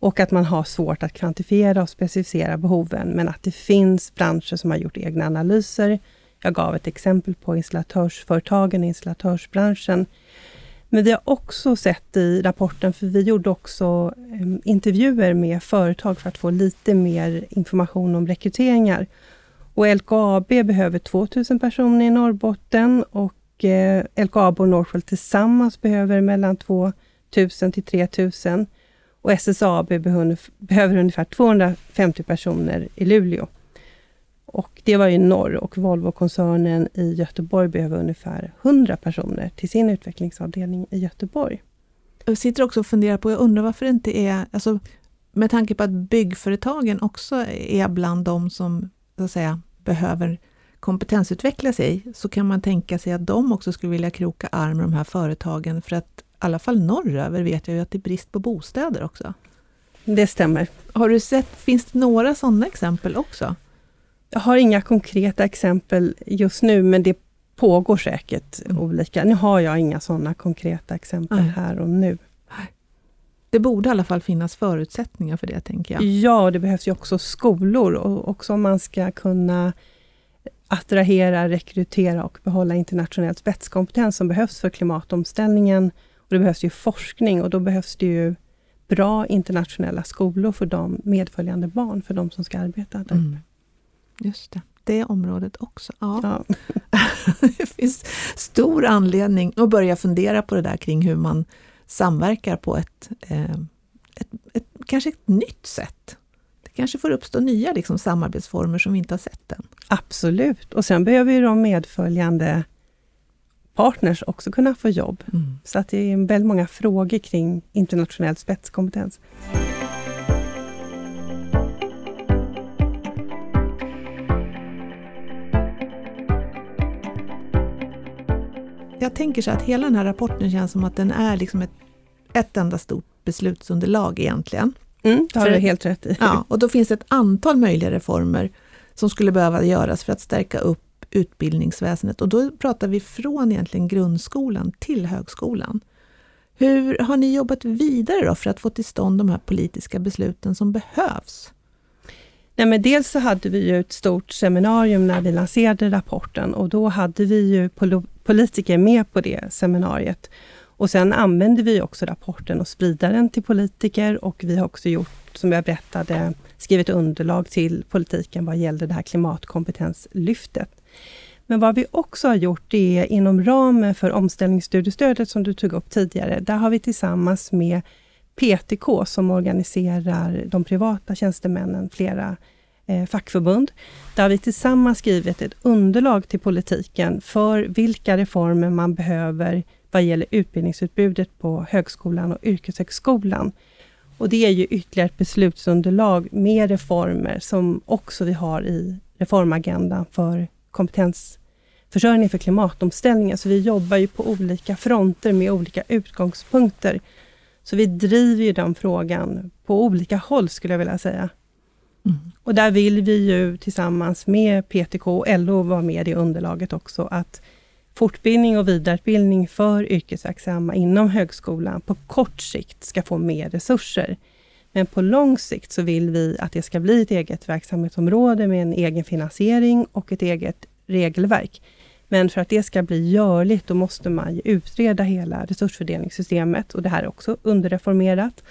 och 0.00 0.20
att 0.20 0.30
man 0.30 0.44
har 0.44 0.64
svårt 0.64 1.02
att 1.02 1.12
kvantifiera 1.12 1.82
och 1.82 1.88
specificera 1.88 2.56
behoven, 2.56 3.08
men 3.08 3.28
att 3.28 3.42
det 3.42 3.54
finns 3.54 4.14
branscher 4.14 4.56
som 4.56 4.70
har 4.70 4.78
gjort 4.78 4.96
egna 4.96 5.26
analyser. 5.26 5.98
Jag 6.42 6.54
gav 6.54 6.76
ett 6.76 6.86
exempel 6.86 7.34
på 7.34 7.56
installatörsföretagen, 7.56 8.84
installatörsbranschen. 8.84 10.06
Men 10.92 11.04
vi 11.04 11.10
har 11.10 11.20
också 11.24 11.76
sett 11.76 12.16
i 12.16 12.42
rapporten, 12.42 12.92
för 12.92 13.06
vi 13.06 13.20
gjorde 13.20 13.50
också 13.50 14.14
ehm, 14.32 14.60
intervjuer 14.64 15.34
med 15.34 15.62
företag 15.62 16.18
för 16.18 16.28
att 16.28 16.38
få 16.38 16.50
lite 16.50 16.94
mer 16.94 17.44
information 17.48 18.14
om 18.14 18.26
rekryteringar. 18.26 19.06
Och 19.74 19.96
LKAB 19.96 20.48
behöver 20.48 20.98
2000 20.98 21.58
personer 21.58 22.06
i 22.06 22.10
Norrbotten 22.10 23.04
och 23.10 23.64
eh, 23.64 24.04
LKAB 24.16 24.60
och 24.60 24.68
Northvolt 24.68 25.06
tillsammans 25.06 25.80
behöver 25.80 26.20
mellan 26.20 26.56
2000 26.56 27.72
till 27.72 27.82
3000 27.82 28.66
och 29.22 29.32
SSAB 29.32 29.88
behöver, 29.88 30.38
behöver 30.58 30.96
ungefär 30.96 31.24
250 31.24 32.22
personer 32.22 32.88
i 32.94 33.04
Luleå. 33.04 33.46
Och 34.52 34.82
det 34.84 34.96
var 34.96 35.08
i 35.08 35.18
norr 35.18 35.54
och 35.56 35.78
Volvo-koncernen 35.78 36.88
i 36.94 37.14
Göteborg 37.14 37.68
behöver 37.68 37.98
ungefär 37.98 38.54
100 38.62 38.96
personer 38.96 39.50
till 39.56 39.68
sin 39.68 39.90
utvecklingsavdelning 39.90 40.86
i 40.90 40.98
Göteborg. 40.98 41.62
Jag 42.24 42.38
sitter 42.38 42.62
också 42.62 42.80
och 42.80 42.86
funderar 42.86 43.16
på, 43.16 43.30
jag 43.30 43.40
undrar 43.40 43.62
varför 43.62 43.86
det 43.86 43.90
inte 43.90 44.18
är, 44.18 44.46
alltså, 44.50 44.78
med 45.32 45.50
tanke 45.50 45.74
på 45.74 45.82
att 45.82 45.90
byggföretagen 45.90 47.00
också 47.00 47.36
är 47.50 47.88
bland 47.88 48.24
de 48.24 48.50
som 48.50 48.90
så 49.16 49.24
att 49.24 49.30
säga, 49.30 49.60
behöver 49.84 50.38
kompetensutveckla 50.80 51.72
sig, 51.72 52.02
så 52.14 52.28
kan 52.28 52.46
man 52.46 52.60
tänka 52.60 52.98
sig 52.98 53.12
att 53.12 53.26
de 53.26 53.52
också 53.52 53.72
skulle 53.72 53.90
vilja 53.90 54.10
kroka 54.10 54.48
arm 54.52 54.76
med 54.76 54.86
de 54.86 54.92
här 54.92 55.04
företagen, 55.04 55.82
för 55.82 55.96
att 55.96 56.20
i 56.20 56.22
alla 56.38 56.58
fall 56.58 56.80
norröver 56.80 57.42
vet 57.42 57.68
jag 57.68 57.74
ju 57.74 57.82
att 57.82 57.90
det 57.90 57.98
är 57.98 58.02
brist 58.02 58.32
på 58.32 58.38
bostäder 58.38 59.02
också. 59.02 59.34
Det 60.04 60.26
stämmer. 60.26 60.68
Har 60.92 61.08
du 61.08 61.20
sett, 61.20 61.46
finns 61.46 61.84
det 61.84 61.98
några 61.98 62.34
sådana 62.34 62.66
exempel 62.66 63.16
också? 63.16 63.56
Jag 64.30 64.40
har 64.40 64.56
inga 64.56 64.80
konkreta 64.80 65.44
exempel 65.44 66.14
just 66.26 66.62
nu, 66.62 66.82
men 66.82 67.02
det 67.02 67.18
pågår 67.56 67.96
säkert 67.96 68.66
mm. 68.66 68.78
olika. 68.78 69.24
Nu 69.24 69.34
har 69.34 69.60
jag 69.60 69.78
inga 69.78 70.00
sådana 70.00 70.34
konkreta 70.34 70.94
exempel 70.94 71.38
Nej. 71.38 71.48
här 71.48 71.78
och 71.78 71.88
nu. 71.88 72.18
Det 73.50 73.58
borde 73.58 73.88
i 73.88 73.90
alla 73.90 74.04
fall 74.04 74.20
finnas 74.20 74.56
förutsättningar 74.56 75.36
för 75.36 75.46
det, 75.46 75.60
tänker 75.60 75.94
jag. 75.94 76.02
Ja, 76.02 76.50
det 76.50 76.58
behövs 76.58 76.88
ju 76.88 76.92
också 76.92 77.18
skolor 77.18 77.92
och 77.92 78.28
också 78.28 78.52
om 78.52 78.62
man 78.62 78.78
ska 78.78 79.10
kunna 79.10 79.72
attrahera, 80.68 81.48
rekrytera 81.48 82.24
och 82.24 82.38
behålla 82.44 82.74
internationell 82.74 83.36
spetskompetens 83.36 84.16
som 84.16 84.28
behövs 84.28 84.60
för 84.60 84.70
klimatomställningen. 84.70 85.90
Och 86.16 86.26
Det 86.28 86.38
behövs 86.38 86.64
ju 86.64 86.70
forskning 86.70 87.42
och 87.42 87.50
då 87.50 87.60
behövs 87.60 87.96
det 87.96 88.06
ju 88.06 88.34
bra 88.88 89.26
internationella 89.26 90.02
skolor 90.02 90.52
för 90.52 90.66
de 90.66 91.00
medföljande 91.04 91.66
barn, 91.66 92.02
för 92.02 92.14
de 92.14 92.30
som 92.30 92.44
ska 92.44 92.58
arbeta 92.58 92.98
där 92.98 93.14
mm. 93.14 93.36
Just 94.20 94.50
det, 94.50 94.60
det 94.84 95.04
området 95.04 95.56
också. 95.60 95.92
Ja. 95.98 96.20
ja. 96.22 96.54
det 97.40 97.66
finns 97.66 98.04
stor 98.36 98.86
anledning 98.86 99.52
att 99.56 99.68
börja 99.68 99.96
fundera 99.96 100.42
på 100.42 100.54
det 100.54 100.62
där 100.62 100.76
kring 100.76 101.02
hur 101.02 101.16
man 101.16 101.44
samverkar 101.86 102.56
på 102.56 102.76
ett, 102.76 103.10
eh, 103.20 103.50
ett, 104.14 104.28
ett, 104.54 104.66
kanske 104.86 105.10
ett 105.10 105.28
nytt 105.28 105.66
sätt. 105.66 106.16
Det 106.62 106.70
kanske 106.70 106.98
får 106.98 107.10
uppstå 107.10 107.40
nya 107.40 107.72
liksom, 107.72 107.98
samarbetsformer 107.98 108.78
som 108.78 108.92
vi 108.92 108.98
inte 108.98 109.14
har 109.14 109.18
sett 109.18 109.52
än. 109.52 109.62
Absolut, 109.88 110.74
och 110.74 110.84
sen 110.84 111.04
behöver 111.04 111.32
ju 111.32 111.40
de 111.40 111.62
medföljande 111.62 112.64
partners 113.74 114.22
också 114.26 114.50
kunna 114.50 114.74
få 114.74 114.88
jobb. 114.88 115.24
Mm. 115.32 115.58
Så 115.64 115.78
att 115.78 115.88
det 115.88 116.12
är 116.12 116.26
väldigt 116.26 116.46
många 116.46 116.66
frågor 116.66 117.18
kring 117.18 117.62
internationell 117.72 118.36
spetskompetens. 118.36 119.20
Jag 129.00 129.14
tänker 129.14 129.42
så 129.42 129.50
att 129.50 129.62
hela 129.62 129.86
den 129.86 129.94
här 129.94 130.04
rapporten 130.04 130.50
känns 130.50 130.72
som 130.72 130.84
att 130.84 130.96
den 130.96 131.10
är 131.10 131.36
liksom 131.36 131.62
ett, 131.62 131.70
ett 132.32 132.56
enda 132.56 132.78
stort 132.78 133.04
beslutsunderlag 133.24 134.18
egentligen. 134.18 134.72
Mm, 135.02 135.28
det 135.32 135.38
har 135.38 135.50
du 135.50 135.56
helt 135.56 135.86
rätt 135.86 136.06
i. 136.06 136.16
Ja, 136.20 136.44
och 136.48 136.58
då 136.58 136.68
finns 136.68 136.88
det 136.88 136.94
ett 136.94 137.04
antal 137.08 137.56
möjliga 137.56 137.90
reformer 137.90 138.50
som 138.94 139.10
skulle 139.10 139.32
behöva 139.32 139.64
göras 139.64 140.04
för 140.04 140.12
att 140.12 140.20
stärka 140.20 140.58
upp 140.58 141.04
utbildningsväsendet. 141.10 142.20
Och 142.20 142.28
då 142.28 142.50
pratar 142.50 142.88
vi 142.88 143.00
från 143.00 143.52
egentligen 143.52 143.88
grundskolan 143.88 144.72
till 144.78 145.06
högskolan. 145.06 145.80
Hur 146.58 146.98
har 146.98 147.16
ni 147.16 147.34
jobbat 147.34 147.64
vidare 147.64 148.26
då 148.26 148.34
för 148.34 148.50
att 148.50 148.60
få 148.60 148.70
till 148.70 148.84
stånd 148.84 149.18
de 149.18 149.28
här 149.28 149.38
politiska 149.38 149.98
besluten 149.98 150.54
som 150.54 150.72
behövs? 150.72 151.52
Nej, 152.56 152.66
men 152.66 152.82
dels 152.82 153.10
så 153.10 153.18
hade 153.18 153.48
vi 153.48 153.68
ju 153.68 153.80
ett 153.80 153.92
stort 153.92 154.32
seminarium 154.32 155.06
när 155.06 155.20
vi 155.20 155.32
lanserade 155.32 155.90
rapporten 155.90 156.54
och 156.54 156.68
då 156.68 156.88
hade 156.88 157.24
vi 157.24 157.40
ju 157.40 157.68
politiker 158.30 158.78
med 158.78 159.12
på 159.12 159.20
det 159.20 159.40
seminariet. 159.50 160.30
Och 160.62 160.90
sen 160.90 161.12
använder 161.12 161.62
vi 161.62 161.80
också 161.80 162.06
rapporten 162.06 162.60
och 162.60 162.68
sprider 162.68 163.12
den 163.12 163.28
till 163.28 163.42
politiker 163.42 164.24
och 164.24 164.44
vi 164.44 164.56
har 164.56 164.64
också 164.64 164.88
gjort, 164.88 165.36
som 165.36 165.52
jag 165.52 165.64
berättade, 165.64 166.34
skrivit 166.58 166.88
underlag 166.88 167.50
till 167.50 167.84
politiken 167.88 168.46
vad 168.46 168.56
gäller 168.56 168.86
det 168.86 168.94
här 168.94 169.02
klimatkompetenslyftet. 169.02 170.70
Men 171.46 171.60
vad 171.60 171.74
vi 171.74 171.86
också 171.90 172.28
har 172.28 172.34
gjort 172.34 172.74
är 172.74 173.04
inom 173.04 173.44
ramen 173.44 173.94
för 173.94 174.10
omställningsstudiestödet 174.10 175.28
som 175.28 175.42
du 175.42 175.54
tog 175.54 175.72
upp 175.72 175.90
tidigare, 175.90 176.40
där 176.40 176.56
har 176.56 176.70
vi 176.70 176.78
tillsammans 176.78 177.52
med 177.52 177.80
PTK 178.36 179.06
som 179.06 179.30
organiserar 179.30 180.44
de 180.46 180.64
privata 180.64 181.14
tjänstemännen, 181.14 181.90
flera 181.92 182.36
Eh, 182.90 183.06
fackförbund. 183.06 183.72
Där 184.14 184.28
vi 184.28 184.38
tillsammans 184.38 184.98
skrivit 184.98 185.42
ett 185.42 185.54
underlag 185.62 186.28
till 186.28 186.40
politiken 186.40 187.20
för 187.20 187.62
vilka 187.62 188.16
reformer 188.16 188.70
man 188.70 188.94
behöver 188.94 189.64
vad 189.90 190.02
gäller 190.02 190.26
utbildningsutbudet 190.30 191.38
på 191.38 191.66
högskolan 191.70 192.32
och 192.32 192.38
yrkeshögskolan. 192.42 193.52
Och 194.18 194.28
det 194.28 194.46
är 194.46 194.50
ju 194.50 194.64
ytterligare 194.64 195.06
ett 195.06 195.18
beslutsunderlag 195.18 196.28
med 196.32 196.70
reformer 196.70 197.38
som 197.40 197.80
också 197.84 198.24
vi 198.24 198.32
har 198.32 198.62
i 198.62 198.96
reformagendan 199.18 200.06
för 200.10 200.48
kompetensförsörjning 200.70 202.28
för 202.28 202.38
klimatomställningen. 202.38 203.38
Så 203.38 203.48
vi 203.48 203.60
jobbar 203.60 203.96
ju 203.96 204.06
på 204.06 204.30
olika 204.30 204.76
fronter 204.76 205.32
med 205.32 205.50
olika 205.50 205.82
utgångspunkter. 205.88 207.00
Så 207.62 207.76
vi 207.76 207.86
driver 207.86 208.44
ju 208.44 208.52
den 208.52 208.74
frågan 208.74 209.50
på 209.66 209.84
olika 209.84 210.16
håll, 210.16 210.48
skulle 210.48 210.74
jag 210.74 210.78
vilja 210.78 210.98
säga. 210.98 211.30
Mm. 212.04 212.18
Och 212.42 212.54
där 212.54 212.70
vill 212.70 213.02
vi 213.02 213.30
ju 213.30 213.56
tillsammans 213.56 214.26
med 214.26 214.68
PTK 214.68 215.06
och 215.06 215.38
LO 215.38 215.62
vara 215.62 215.82
med 215.82 216.08
i 216.08 216.14
underlaget 216.14 216.72
också, 216.72 217.08
att 217.10 217.42
fortbildning 217.94 218.58
och 218.58 218.68
vidareutbildning 218.68 219.48
för 219.48 219.92
yrkesverksamma 219.92 220.74
inom 220.74 221.08
högskolan 221.08 221.80
på 221.80 221.94
kort 222.06 222.40
sikt 222.40 222.84
ska 222.84 223.02
få 223.02 223.18
mer 223.18 223.50
resurser. 223.50 224.16
Men 224.72 224.86
på 224.86 225.02
lång 225.02 225.38
sikt 225.38 225.72
så 225.72 225.82
vill 225.82 226.10
vi 226.10 226.36
att 226.40 226.52
det 226.52 226.62
ska 226.62 226.80
bli 226.80 227.02
ett 227.02 227.10
eget 227.10 227.48
verksamhetsområde 227.48 228.46
med 228.46 228.62
en 228.62 228.72
egen 228.72 229.04
finansiering 229.04 229.86
och 229.92 230.12
ett 230.12 230.22
eget 230.22 230.66
regelverk. 230.86 231.62
Men 232.08 232.28
för 232.28 232.40
att 232.40 232.48
det 232.48 232.62
ska 232.62 232.82
bli 232.82 233.10
görligt, 233.10 233.66
då 233.66 233.74
måste 233.74 234.10
man 234.10 234.40
utreda 234.44 235.02
hela 235.02 235.44
resursfördelningssystemet 235.44 236.74
och 236.74 236.82
det 236.82 236.88
här 236.88 237.02
är 237.02 237.08
också 237.08 237.36
underreformerat. 237.42 238.44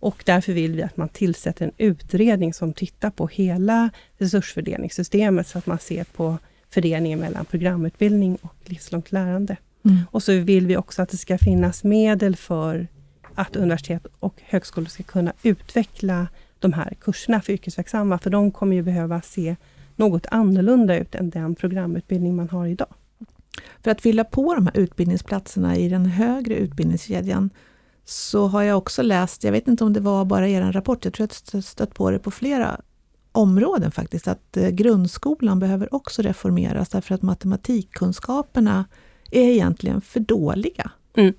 Och 0.00 0.22
därför 0.26 0.52
vill 0.52 0.76
vi 0.76 0.82
att 0.82 0.96
man 0.96 1.08
tillsätter 1.08 1.64
en 1.64 1.72
utredning 1.78 2.54
som 2.54 2.72
tittar 2.72 3.10
på 3.10 3.26
hela 3.26 3.90
resursfördelningssystemet, 4.18 5.46
så 5.46 5.58
att 5.58 5.66
man 5.66 5.78
ser 5.78 6.04
på 6.04 6.38
fördelningen 6.70 7.18
mellan 7.18 7.44
programutbildning 7.44 8.38
och 8.42 8.54
livslångt 8.64 9.12
lärande. 9.12 9.56
Mm. 9.84 9.98
Och 10.10 10.22
så 10.22 10.38
vill 10.38 10.66
vi 10.66 10.76
också 10.76 11.02
att 11.02 11.08
det 11.08 11.16
ska 11.16 11.38
finnas 11.38 11.84
medel 11.84 12.36
för 12.36 12.88
att 13.34 13.56
universitet 13.56 14.06
och 14.20 14.34
högskolor 14.44 14.88
ska 14.88 15.02
kunna 15.02 15.32
utveckla 15.42 16.28
de 16.58 16.72
här 16.72 16.94
kurserna 17.00 17.40
för 17.40 17.52
yrkesverksamma, 17.52 18.18
för 18.18 18.30
de 18.30 18.50
kommer 18.50 18.76
ju 18.76 18.82
behöva 18.82 19.22
se 19.22 19.56
något 19.96 20.26
annorlunda 20.30 20.98
ut 20.98 21.14
än 21.14 21.30
den 21.30 21.54
programutbildning 21.54 22.36
man 22.36 22.48
har 22.48 22.66
idag. 22.66 22.94
För 23.82 23.90
att 23.90 24.00
fylla 24.00 24.24
på 24.24 24.54
de 24.54 24.66
här 24.66 24.78
utbildningsplatserna 24.78 25.76
i 25.76 25.88
den 25.88 26.06
högre 26.06 26.54
utbildningskedjan 26.54 27.50
så 28.10 28.46
har 28.46 28.62
jag 28.62 28.78
också 28.78 29.02
läst, 29.02 29.44
jag 29.44 29.52
vet 29.52 29.68
inte 29.68 29.84
om 29.84 29.92
det 29.92 30.00
var 30.00 30.24
bara 30.24 30.48
er 30.48 30.72
rapport, 30.72 31.04
jag 31.04 31.14
tror 31.14 31.24
att 31.24 31.50
jag 31.52 31.64
stött 31.64 31.94
på 31.94 32.10
det 32.10 32.18
på 32.18 32.30
flera 32.30 32.80
områden 33.32 33.90
faktiskt, 33.90 34.28
att 34.28 34.56
eh, 34.56 34.68
grundskolan 34.68 35.58
behöver 35.58 35.94
också 35.94 36.22
reformeras 36.22 36.88
därför 36.88 37.14
att 37.14 37.22
matematikkunskaperna 37.22 38.84
är 39.30 39.48
egentligen 39.48 40.00
för 40.00 40.20
dåliga. 40.20 40.90
Mm. 41.16 41.34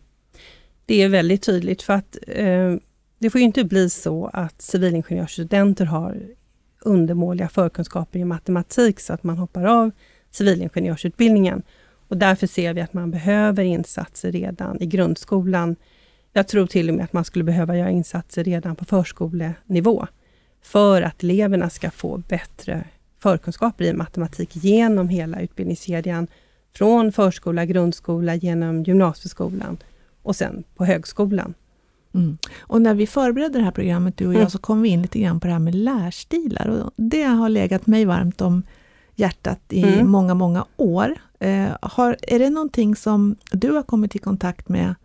Det 0.85 1.01
är 1.01 1.09
väldigt 1.09 1.43
tydligt 1.43 1.81
för 1.81 1.93
att 1.93 2.17
eh, 2.27 2.75
det 3.19 3.29
får 3.29 3.39
ju 3.39 3.45
inte 3.45 3.63
bli 3.63 3.89
så 3.89 4.29
att 4.33 4.61
civilingenjörsstudenter 4.61 5.85
har 5.85 6.21
undermåliga 6.81 7.49
förkunskaper 7.49 8.19
i 8.19 8.25
matematik 8.25 8.99
så 8.99 9.13
att 9.13 9.23
man 9.23 9.37
hoppar 9.37 9.63
av 9.63 9.91
civilingenjörsutbildningen. 10.31 11.63
Och 12.07 12.17
därför 12.17 12.47
ser 12.47 12.73
vi 12.73 12.81
att 12.81 12.93
man 12.93 13.11
behöver 13.11 13.63
insatser 13.63 14.31
redan 14.31 14.81
i 14.81 14.85
grundskolan. 14.85 15.75
Jag 16.33 16.47
tror 16.47 16.67
till 16.67 16.89
och 16.89 16.95
med 16.95 17.03
att 17.03 17.13
man 17.13 17.25
skulle 17.25 17.43
behöva 17.43 17.77
göra 17.77 17.89
insatser 17.89 18.43
redan 18.43 18.75
på 18.75 18.85
förskolenivå, 18.85 20.07
för 20.61 21.01
att 21.01 21.23
eleverna 21.23 21.69
ska 21.69 21.91
få 21.91 22.17
bättre 22.17 22.83
förkunskaper 23.19 23.85
i 23.85 23.93
matematik 23.93 24.49
genom 24.55 25.09
hela 25.09 25.41
utbildningskedjan, 25.41 26.27
från 26.73 27.11
förskola, 27.11 27.65
grundskola, 27.65 28.35
genom 28.35 28.83
gymnasieskolan 28.83 29.77
och 30.23 30.35
sen 30.35 30.63
på 30.75 30.85
högskolan. 30.85 31.53
Mm. 32.13 32.37
Och 32.59 32.81
när 32.81 32.93
vi 32.93 33.07
förberedde 33.07 33.59
det 33.59 33.63
här 33.63 33.71
programmet, 33.71 34.17
du 34.17 34.27
och 34.27 34.33
jag, 34.33 34.39
mm. 34.39 34.49
så 34.49 34.57
kom 34.57 34.81
vi 34.81 34.89
in 34.89 35.01
lite 35.01 35.19
grann 35.19 35.39
på 35.39 35.47
det 35.47 35.53
här 35.53 35.59
med 35.59 35.75
lärstilar. 35.75 36.67
Och 36.67 36.91
det 36.95 37.23
har 37.23 37.49
legat 37.49 37.87
mig 37.87 38.05
varmt 38.05 38.41
om 38.41 38.63
hjärtat 39.15 39.59
i 39.69 39.83
mm. 39.83 40.11
många, 40.11 40.33
många 40.33 40.65
år. 40.77 41.15
Eh, 41.39 41.67
har, 41.81 42.17
är 42.21 42.39
det 42.39 42.49
någonting 42.49 42.95
som 42.95 43.35
du 43.51 43.71
har 43.71 43.83
kommit 43.83 44.15
i 44.15 44.19
kontakt 44.19 44.69
med 44.69 44.95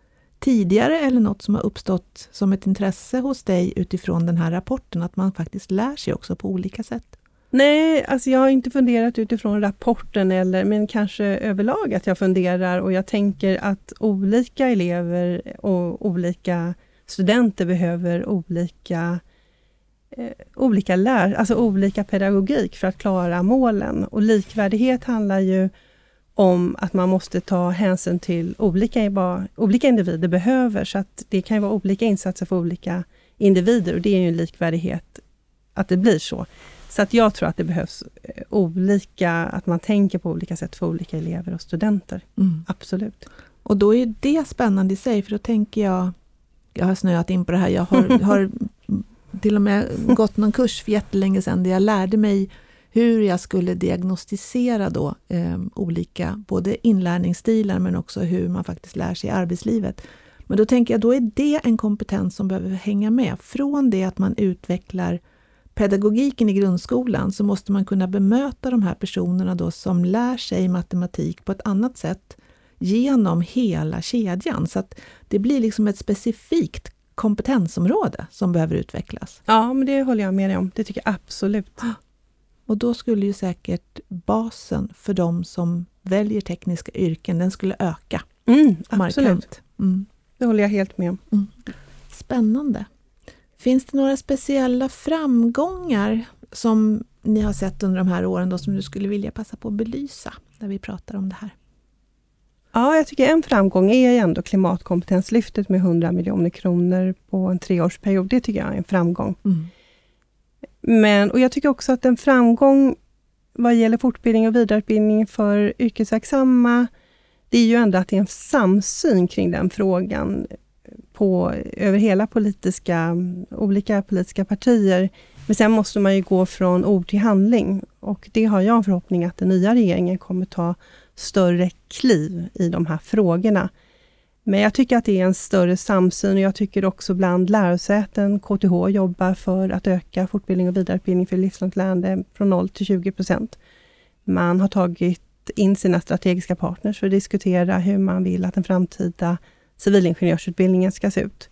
tidigare 0.45 0.99
eller 0.99 1.19
något 1.19 1.41
som 1.41 1.55
har 1.55 1.65
uppstått 1.65 2.29
som 2.31 2.53
ett 2.53 2.67
intresse 2.67 3.19
hos 3.19 3.43
dig 3.43 3.73
utifrån 3.75 4.25
den 4.25 4.37
här 4.37 4.51
rapporten, 4.51 5.03
att 5.03 5.15
man 5.15 5.31
faktiskt 5.31 5.71
lär 5.71 5.95
sig 5.95 6.13
också 6.13 6.35
på 6.35 6.49
olika 6.49 6.83
sätt? 6.83 7.17
Nej, 7.49 8.05
alltså 8.05 8.29
jag 8.29 8.39
har 8.39 8.49
inte 8.49 8.69
funderat 8.69 9.19
utifrån 9.19 9.61
rapporten, 9.61 10.31
eller, 10.31 10.65
men 10.65 10.87
kanske 10.87 11.25
överlag 11.25 11.93
att 11.93 12.07
jag 12.07 12.17
funderar 12.17 12.79
och 12.79 12.91
jag 12.91 13.05
tänker 13.05 13.63
att 13.63 13.93
olika 13.99 14.67
elever 14.67 15.41
och 15.65 16.05
olika 16.05 16.73
studenter 17.05 17.65
behöver 17.65 18.29
olika 18.29 19.19
eh, 20.09 20.31
olika 20.55 20.95
lär, 20.95 21.33
alltså 21.33 21.55
olika 21.55 22.03
pedagogik 22.03 22.75
för 22.75 22.87
att 22.87 22.97
klara 22.97 23.43
målen. 23.43 24.05
Och 24.05 24.21
likvärdighet 24.21 25.03
handlar 25.03 25.39
ju 25.39 25.69
om 26.35 26.75
att 26.79 26.93
man 26.93 27.09
måste 27.09 27.41
ta 27.41 27.69
hänsyn 27.69 28.19
till 28.19 28.55
olika, 28.57 29.09
vad 29.09 29.47
olika 29.55 29.87
individer 29.87 30.27
behöver, 30.27 30.85
så 30.85 30.97
att 30.97 31.25
det 31.29 31.41
kan 31.41 31.61
vara 31.61 31.71
olika 31.71 32.05
insatser 32.05 32.45
för 32.45 32.55
olika 32.55 33.03
individer 33.37 33.93
och 33.93 34.01
det 34.01 34.09
är 34.09 34.19
ju 34.19 34.27
en 34.27 34.37
likvärdighet 34.37 35.19
att 35.73 35.87
det 35.87 35.97
blir 35.97 36.19
så. 36.19 36.45
Så 36.89 37.01
att 37.01 37.13
jag 37.13 37.33
tror 37.33 37.49
att 37.49 37.57
det 37.57 37.63
behövs 37.63 38.03
eh, 38.23 38.43
olika, 38.49 39.31
att 39.31 39.65
man 39.65 39.79
tänker 39.79 40.17
på 40.17 40.31
olika 40.31 40.55
sätt 40.55 40.75
för 40.75 40.85
olika 40.85 41.17
elever 41.17 41.53
och 41.53 41.61
studenter. 41.61 42.21
Mm. 42.37 42.65
Absolut. 42.67 43.25
Och 43.63 43.77
då 43.77 43.95
är 43.95 44.13
det 44.19 44.47
spännande 44.47 44.93
i 44.93 44.97
sig, 44.97 45.21
för 45.21 45.31
då 45.31 45.37
tänker 45.37 45.81
jag, 45.81 46.11
jag 46.73 46.85
har 46.85 46.95
snöat 46.95 47.29
in 47.29 47.45
på 47.45 47.51
det 47.51 47.57
här, 47.57 47.69
jag 47.69 47.83
har, 47.83 48.19
har 48.23 48.51
till 49.41 49.55
och 49.55 49.61
med 49.61 49.87
gått 50.07 50.37
någon 50.37 50.51
kurs 50.51 50.83
för 50.83 50.91
jättelänge 50.91 51.41
sedan, 51.41 51.63
där 51.63 51.71
jag 51.71 51.81
lärde 51.81 52.17
mig 52.17 52.49
hur 52.95 53.21
jag 53.21 53.39
skulle 53.39 53.73
diagnostisera 53.73 54.89
då 54.89 55.15
eh, 55.27 55.57
olika, 55.75 56.43
både 56.47 56.87
inlärningsstilar 56.87 57.79
men 57.79 57.95
också 57.95 58.19
hur 58.19 58.49
man 58.49 58.63
faktiskt 58.63 58.95
lär 58.95 59.13
sig 59.13 59.27
i 59.27 59.33
arbetslivet. 59.33 60.01
Men 60.39 60.57
då 60.57 60.65
tänker 60.65 60.93
jag, 60.93 61.01
då 61.01 61.13
är 61.13 61.31
det 61.35 61.59
en 61.63 61.77
kompetens 61.77 62.35
som 62.35 62.47
behöver 62.47 62.69
hänga 62.69 63.11
med. 63.11 63.37
Från 63.39 63.89
det 63.89 64.03
att 64.03 64.17
man 64.17 64.35
utvecklar 64.37 65.19
pedagogiken 65.73 66.49
i 66.49 66.53
grundskolan 66.53 67.31
så 67.31 67.43
måste 67.43 67.71
man 67.71 67.85
kunna 67.85 68.07
bemöta 68.07 68.69
de 68.69 68.81
här 68.81 68.95
personerna 68.95 69.55
då 69.55 69.71
som 69.71 70.05
lär 70.05 70.37
sig 70.37 70.67
matematik 70.67 71.45
på 71.45 71.51
ett 71.51 71.67
annat 71.67 71.97
sätt 71.97 72.37
genom 72.79 73.41
hela 73.41 74.01
kedjan. 74.01 74.67
Så 74.67 74.79
att 74.79 74.99
det 75.27 75.39
blir 75.39 75.59
liksom 75.59 75.87
ett 75.87 75.97
specifikt 75.97 76.91
kompetensområde 77.15 78.27
som 78.31 78.51
behöver 78.51 78.75
utvecklas. 78.75 79.41
Ja, 79.45 79.73
men 79.73 79.85
det 79.85 80.03
håller 80.03 80.23
jag 80.23 80.33
med 80.33 80.49
dig 80.49 80.57
om. 80.57 80.71
Det 80.75 80.83
tycker 80.83 81.01
jag 81.05 81.15
absolut. 81.15 81.81
Och 82.65 82.77
då 82.77 82.93
skulle 82.93 83.25
ju 83.25 83.33
säkert 83.33 83.99
basen 84.07 84.93
för 84.95 85.13
de 85.13 85.43
som 85.43 85.85
väljer 86.01 86.41
tekniska 86.41 86.91
yrken, 86.91 87.39
den 87.39 87.51
skulle 87.51 87.75
öka 87.79 88.21
mm, 88.45 88.75
Absolut. 88.89 89.61
Mm. 89.79 90.05
Det 90.37 90.45
håller 90.45 90.63
jag 90.63 90.69
helt 90.69 90.97
med 90.97 91.09
om. 91.09 91.17
Mm. 91.31 91.47
Spännande. 92.11 92.85
Finns 93.57 93.85
det 93.85 93.97
några 93.97 94.17
speciella 94.17 94.89
framgångar 94.89 96.25
som 96.51 97.03
ni 97.21 97.41
har 97.41 97.53
sett 97.53 97.83
under 97.83 97.97
de 97.97 98.07
här 98.07 98.25
åren 98.25 98.49
då, 98.49 98.57
som 98.57 98.75
du 98.75 98.81
skulle 98.81 99.07
vilja 99.07 99.31
passa 99.31 99.57
på 99.57 99.67
att 99.67 99.73
belysa 99.73 100.33
när 100.59 100.67
vi 100.67 100.79
pratar 100.79 101.15
om 101.15 101.29
det 101.29 101.35
här? 101.35 101.49
Ja, 102.71 102.95
jag 102.95 103.07
tycker 103.07 103.27
en 103.27 103.43
framgång 103.43 103.91
är 103.91 104.21
ändå 104.21 104.41
klimatkompetenslyftet 104.41 105.69
med 105.69 105.79
100 105.79 106.11
miljoner 106.11 106.49
kronor 106.49 107.15
på 107.29 107.37
en 107.37 107.59
treårsperiod. 107.59 108.27
Det 108.29 108.39
tycker 108.39 108.59
jag 108.59 108.73
är 108.73 108.77
en 108.77 108.83
framgång. 108.83 109.35
Mm. 109.45 109.67
Men, 110.87 111.31
och 111.31 111.39
jag 111.39 111.51
tycker 111.51 111.69
också 111.69 111.91
att 111.91 112.05
en 112.05 112.17
framgång 112.17 112.95
vad 113.53 113.75
gäller 113.75 113.97
fortbildning 113.97 114.47
och 114.47 114.55
vidareutbildning 114.55 115.27
för 115.27 115.73
yrkesverksamma, 115.79 116.87
det 117.49 117.57
är 117.57 117.65
ju 117.65 117.75
ändå 117.75 117.97
att 117.97 118.07
det 118.07 118.15
är 118.15 118.19
en 118.19 118.27
samsyn 118.27 119.27
kring 119.27 119.51
den 119.51 119.69
frågan 119.69 120.47
på, 121.13 121.53
över 121.73 121.97
hela 121.97 122.27
politiska, 122.27 123.15
olika 123.51 124.01
politiska 124.01 124.45
partier. 124.45 125.09
Men 125.47 125.55
sen 125.55 125.71
måste 125.71 125.99
man 125.99 126.15
ju 126.15 126.21
gå 126.21 126.45
från 126.45 126.85
ord 126.85 127.07
till 127.07 127.19
handling 127.19 127.83
och 127.99 128.29
det 128.33 128.45
har 128.45 128.61
jag 128.61 128.77
en 128.77 128.83
förhoppning 128.83 129.25
att 129.25 129.37
den 129.37 129.49
nya 129.49 129.75
regeringen 129.75 130.17
kommer 130.17 130.45
ta 130.45 130.75
större 131.15 131.69
kliv 131.87 132.47
i 132.53 132.69
de 132.69 132.85
här 132.85 132.97
frågorna. 132.97 133.69
Men 134.47 134.59
jag 134.59 134.73
tycker 134.73 134.97
att 134.97 135.05
det 135.05 135.19
är 135.19 135.25
en 135.25 135.33
större 135.33 135.77
samsyn 135.77 136.33
och 136.33 136.39
jag 136.39 136.55
tycker 136.55 136.85
också 136.85 137.13
bland 137.13 137.49
lärosäten, 137.49 138.39
KTH 138.39 138.89
jobbar 138.89 139.33
för 139.33 139.69
att 139.69 139.87
öka 139.87 140.27
fortbildning 140.27 140.69
och 140.69 140.77
vidareutbildning 140.77 141.27
för 141.27 141.37
livslångt 141.37 141.75
lärande 141.75 142.23
från 142.33 142.49
0 142.49 142.69
till 142.69 142.85
20 142.85 143.11
procent. 143.11 143.59
Man 144.23 144.61
har 144.61 144.67
tagit 144.67 145.21
in 145.55 145.75
sina 145.75 146.01
strategiska 146.01 146.55
partners 146.55 146.99
för 146.99 147.07
att 147.07 147.11
diskutera 147.11 147.77
hur 147.77 147.97
man 147.97 148.23
vill 148.23 148.45
att 148.45 148.53
den 148.53 148.63
framtida 148.63 149.37
civilingenjörsutbildningen 149.77 150.91
ska 150.91 151.11
se 151.11 151.21
ut. 151.21 151.49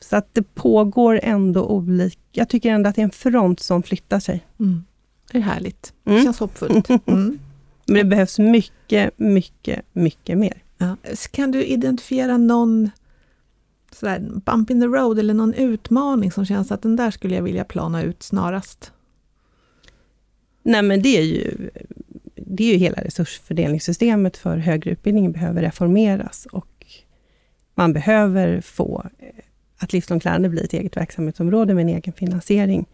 Så 0.00 0.16
att 0.16 0.34
det 0.34 0.54
pågår 0.54 1.20
ändå 1.22 1.66
olika... 1.66 2.20
Jag 2.32 2.48
tycker 2.48 2.70
ändå 2.70 2.88
att 2.88 2.94
det 2.94 3.00
är 3.00 3.04
en 3.04 3.10
front 3.10 3.60
som 3.60 3.82
flyttar 3.82 4.20
sig. 4.20 4.46
Mm. 4.60 4.84
Det 5.32 5.38
är 5.38 5.42
härligt. 5.42 5.92
Det 6.04 6.10
mm. 6.10 6.24
känns 6.24 6.38
hoppfullt. 6.38 6.88
Mm. 7.06 7.38
Men 7.86 7.96
det 7.96 8.04
behövs 8.04 8.38
mycket, 8.38 9.18
mycket, 9.18 9.84
mycket 9.92 10.38
mer. 10.38 10.61
Ja. 10.82 10.96
Kan 11.30 11.50
du 11.50 11.64
identifiera 11.64 12.36
någon 12.36 12.90
sådär, 13.92 14.20
bump 14.20 14.70
in 14.70 14.80
the 14.80 14.86
road 14.86 15.18
eller 15.18 15.34
någon 15.34 15.54
utmaning 15.54 16.32
som 16.32 16.46
känns 16.46 16.72
att 16.72 16.82
den 16.82 16.96
där 16.96 17.10
skulle 17.10 17.34
jag 17.34 17.42
vilja 17.42 17.64
plana 17.64 18.02
ut 18.02 18.22
snarast? 18.22 18.92
Nej 20.62 20.82
men 20.82 21.02
det 21.02 21.18
är 21.18 21.22
ju, 21.22 21.70
det 22.34 22.64
är 22.64 22.72
ju 22.72 22.78
hela 22.78 23.02
resursfördelningssystemet 23.02 24.36
för 24.36 24.56
högre 24.56 24.90
utbildning 24.90 25.32
behöver 25.32 25.62
reformeras 25.62 26.46
och 26.52 26.86
man 27.74 27.92
behöver 27.92 28.60
få 28.60 29.06
eh, 29.18 29.28
att 29.78 29.92
livslångt 29.92 30.24
lärande 30.24 30.48
blir 30.48 30.64
ett 30.64 30.72
eget 30.72 30.96
verksamhetsområde 30.96 31.74
med 31.74 31.82
en 31.82 31.88
egen 31.88 32.12
finansiering. 32.12 32.86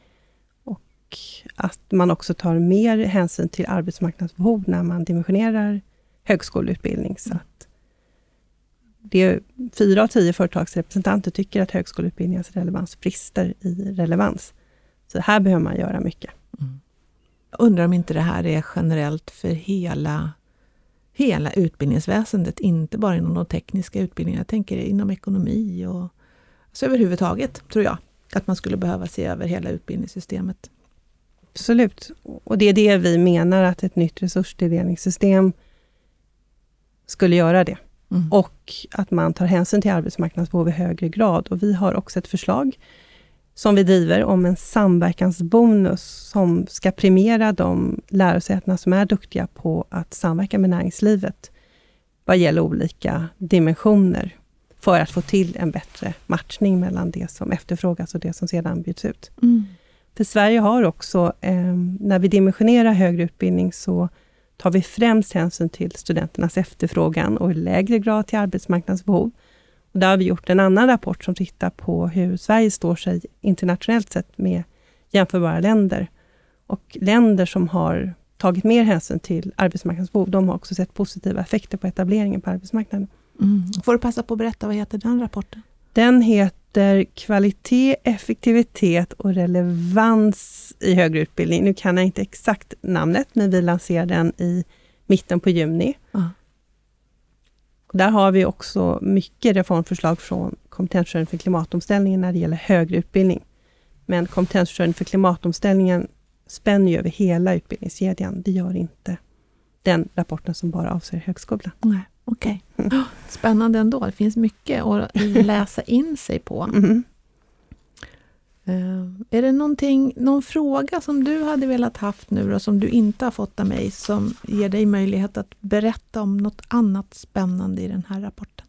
Och 0.65 1.19
att 1.55 1.93
man 1.93 2.11
också 2.11 2.35
tar 2.35 2.59
mer 2.59 2.99
hänsyn 2.99 3.49
till 3.49 3.67
arbetsmarknadsbehov 3.69 4.65
när 4.67 4.83
man 4.83 5.05
dimensionerar 5.05 5.81
högskoleutbildning. 6.25 7.17
Så 7.19 7.35
att 7.35 7.68
det, 9.03 9.41
fyra 9.73 10.03
av 10.03 10.07
tio 10.07 10.33
företagsrepresentanter 10.33 11.31
tycker 11.31 11.63
att 11.63 11.71
högskoleutbildningens 11.71 12.51
relevans 12.51 13.01
brister 13.01 13.55
i 13.61 13.75
relevans. 13.75 14.55
Så 15.13 15.21
här 15.21 15.41
behöver 15.41 15.65
man 15.65 15.77
göra 15.77 16.01
mycket. 16.01 16.31
Mm. 16.61 16.81
Jag 17.51 17.61
undrar 17.61 17.85
om 17.85 17.93
inte 17.93 18.15
det 18.15 18.21
här 18.21 18.47
är 18.47 18.65
generellt 18.77 19.31
för 19.31 19.49
hela, 19.49 20.33
hela 21.13 21.53
utbildningsväsendet, 21.53 22.61
inte 22.61 22.99
bara 22.99 23.17
inom 23.17 23.35
de 23.35 23.47
tekniska 23.47 24.01
utbildningarna. 24.01 24.41
Jag 24.41 24.47
tänker 24.47 24.77
inom 24.77 25.11
ekonomi 25.11 25.87
och 25.87 26.09
så 26.73 26.87
överhuvudtaget, 26.87 27.63
tror 27.73 27.85
jag, 27.85 27.99
att 28.33 28.47
man 28.47 28.57
skulle 28.57 28.77
behöva 28.77 29.07
se 29.07 29.25
över 29.25 29.47
hela 29.47 29.71
utbildningssystemet. 29.71 30.71
Absolut. 31.53 32.11
Och 32.23 32.59
det 32.59 32.65
är 32.65 32.73
det 32.73 32.97
vi 32.97 33.19
menar, 33.19 33.63
att 33.63 33.83
ett 33.83 33.97
nytt 33.97 34.23
resurstilldelningssystem 34.23 35.53
skulle 37.07 37.37
göra 37.37 37.65
det. 37.65 37.77
Mm. 38.11 38.33
Och 38.33 38.73
att 38.91 39.11
man 39.11 39.35
tar 39.35 39.47
hänsyn 39.47 39.83
till 39.83 39.91
arbetsmarknadsbehov 39.91 40.69
i 40.69 40.73
högre 40.73 41.09
grad. 41.09 41.49
Och 41.49 41.63
vi 41.63 41.73
har 41.73 41.95
också 41.95 42.19
ett 42.19 42.29
förslag 42.29 42.79
som 43.55 43.75
vi 43.75 43.83
driver 43.83 44.25
om 44.25 44.47
en 44.47 44.57
samverkansbonus 44.57 46.03
som 46.03 46.67
ska 46.69 46.91
premiera 46.91 47.53
de 47.53 48.01
lärosätena 48.09 48.77
som 48.77 48.93
är 48.93 49.07
duktiga 49.07 49.47
på 49.47 49.85
att 49.89 50.15
samverka 50.15 50.59
med 50.59 50.71
näringslivet 50.71 51.51
vad 52.25 52.39
gäller 52.39 52.61
olika 52.61 53.29
dimensioner 53.39 54.37
för 54.81 55.01
att 55.01 55.11
få 55.11 55.21
till 55.21 55.57
en 55.57 55.71
bättre 55.71 56.15
matchning 56.27 56.81
mellan 56.81 57.11
det 57.11 57.31
som 57.31 57.53
efterfrågas 57.53 58.15
och 58.15 58.21
det 58.21 58.33
som 58.33 58.49
sedan 58.49 58.83
bjuds 58.83 59.05
ut. 59.05 59.31
Mm. 59.43 59.67
För 60.17 60.25
Sverige 60.25 60.61
har 60.61 60.83
också, 60.83 61.33
eh, 61.41 61.75
när 62.01 62.19
vi 62.19 62.29
dimensionerar 62.29 62.93
högre 62.93 63.23
utbildning, 63.23 63.73
så 63.73 64.09
tar 64.59 64.71
vi 64.71 64.83
främst 64.83 65.33
hänsyn 65.33 65.69
till 65.69 65.91
studenternas 65.91 66.59
efterfrågan 66.59 67.37
och 67.37 67.51
i 67.51 67.55
lägre 67.55 67.99
grad 67.99 68.27
till 68.27 68.39
arbetsmarknadens 68.39 69.05
behov. 69.05 69.31
Och 69.93 69.99
där 69.99 70.09
har 70.09 70.17
vi 70.17 70.25
gjort 70.25 70.51
en 70.51 70.61
annan 70.61 70.87
rapport 70.87 71.25
som 71.25 71.35
tittar 71.35 71.71
på 71.71 72.09
hur 72.09 72.37
Sverige 72.37 72.71
står 72.71 72.97
sig 72.97 73.21
internationellt 73.41 74.13
sett 74.13 74.39
med 74.39 74.63
jämförbara 75.11 75.61
länder. 75.61 76.09
Och 76.67 76.99
länder 77.01 77.47
som 77.47 77.69
har 77.69 78.15
tagit 78.37 78.65
mer 78.65 78.83
hänsyn 78.83 79.19
till 79.19 79.53
arbetsmarknadsbehov. 79.57 80.31
De 80.31 80.49
har 80.49 80.55
också 80.55 80.75
sett 80.75 80.95
positiva 80.95 81.41
effekter 81.41 81.79
på 81.79 81.87
etableringen 81.87 82.41
på 82.41 82.51
arbetsmarknaden. 82.51 83.09
Mm. 83.41 83.63
Får 83.85 83.93
du 83.93 83.99
passa 83.99 84.23
på 84.23 84.35
att 84.35 84.39
berätta, 84.39 84.67
vad 84.67 84.77
heter 84.77 84.99
den 84.99 85.21
rapporten? 85.21 85.63
Den 85.93 86.23
heter 86.23 86.58
Kvalitet, 87.15 87.97
effektivitet 88.05 89.13
och 89.13 89.35
relevans 89.35 90.75
i 90.81 90.95
högre 90.95 91.21
utbildning. 91.21 91.65
Nu 91.65 91.75
kan 91.75 91.97
jag 91.97 92.07
inte 92.07 92.23
exakt 92.23 92.75
namnet, 92.81 93.29
men 93.33 93.51
vi 93.51 93.63
lanserar 93.63 94.07
den 94.07 94.33
i 94.39 94.65
mitten 95.07 95.41
på 95.41 95.51
juni. 95.51 95.95
Ah. 96.13 96.23
Där 97.93 98.11
har 98.11 98.33
vi 98.33 98.45
också 98.45 98.99
mycket 99.03 99.57
reformförslag 99.57 100.21
från 100.21 100.57
kompetensförsörjning 100.69 101.27
för 101.27 101.37
klimatomställningen 101.37 102.21
när 102.21 102.33
det 102.33 102.39
gäller 102.39 102.57
högre 102.57 102.97
utbildning. 102.97 103.45
Men 104.07 104.27
kompetensförsörjning 104.27 104.95
för 104.95 105.05
klimatomställningen 105.05 106.09
spänner 106.47 106.93
ju 106.93 106.99
över 106.99 107.11
hela 107.11 107.55
utbildningskedjan. 107.55 108.43
Det 108.43 108.51
gör 108.51 108.77
inte 108.77 109.17
den 109.83 110.09
rapporten 110.15 110.55
som 110.55 110.71
bara 110.71 110.91
avser 110.91 111.19
högskolan. 111.27 111.71
Nej, 111.81 112.01
Okej. 112.31 112.63
Okay. 112.77 113.01
Spännande 113.29 113.79
ändå. 113.79 114.07
Det 114.07 114.13
finns 114.13 114.37
mycket 114.37 114.85
att 114.85 115.11
läsa 115.45 115.83
in 115.83 116.17
sig 116.17 116.39
på. 116.39 116.63
Mm. 116.63 117.05
Uh, 118.69 119.11
är 119.31 119.43
det 119.43 119.53
någonting, 119.53 120.13
någon 120.17 120.43
fråga 120.43 121.01
som 121.01 121.25
du 121.25 121.43
hade 121.43 121.67
velat 121.67 121.97
haft 121.97 122.31
nu 122.31 122.55
och 122.55 122.63
som 122.63 122.81
du 122.81 122.89
inte 122.89 123.25
har 123.25 123.31
fått 123.31 123.61
av 123.61 123.67
mig, 123.67 123.91
som 123.91 124.35
ger 124.43 124.69
dig 124.69 124.87
möjlighet 124.87 125.37
att 125.37 125.55
berätta 125.61 126.23
om 126.23 126.37
något 126.37 126.63
annat 126.69 127.15
spännande 127.15 127.83
i 127.83 127.89
den 127.89 128.05
här 128.09 128.21
rapporten? 128.21 128.67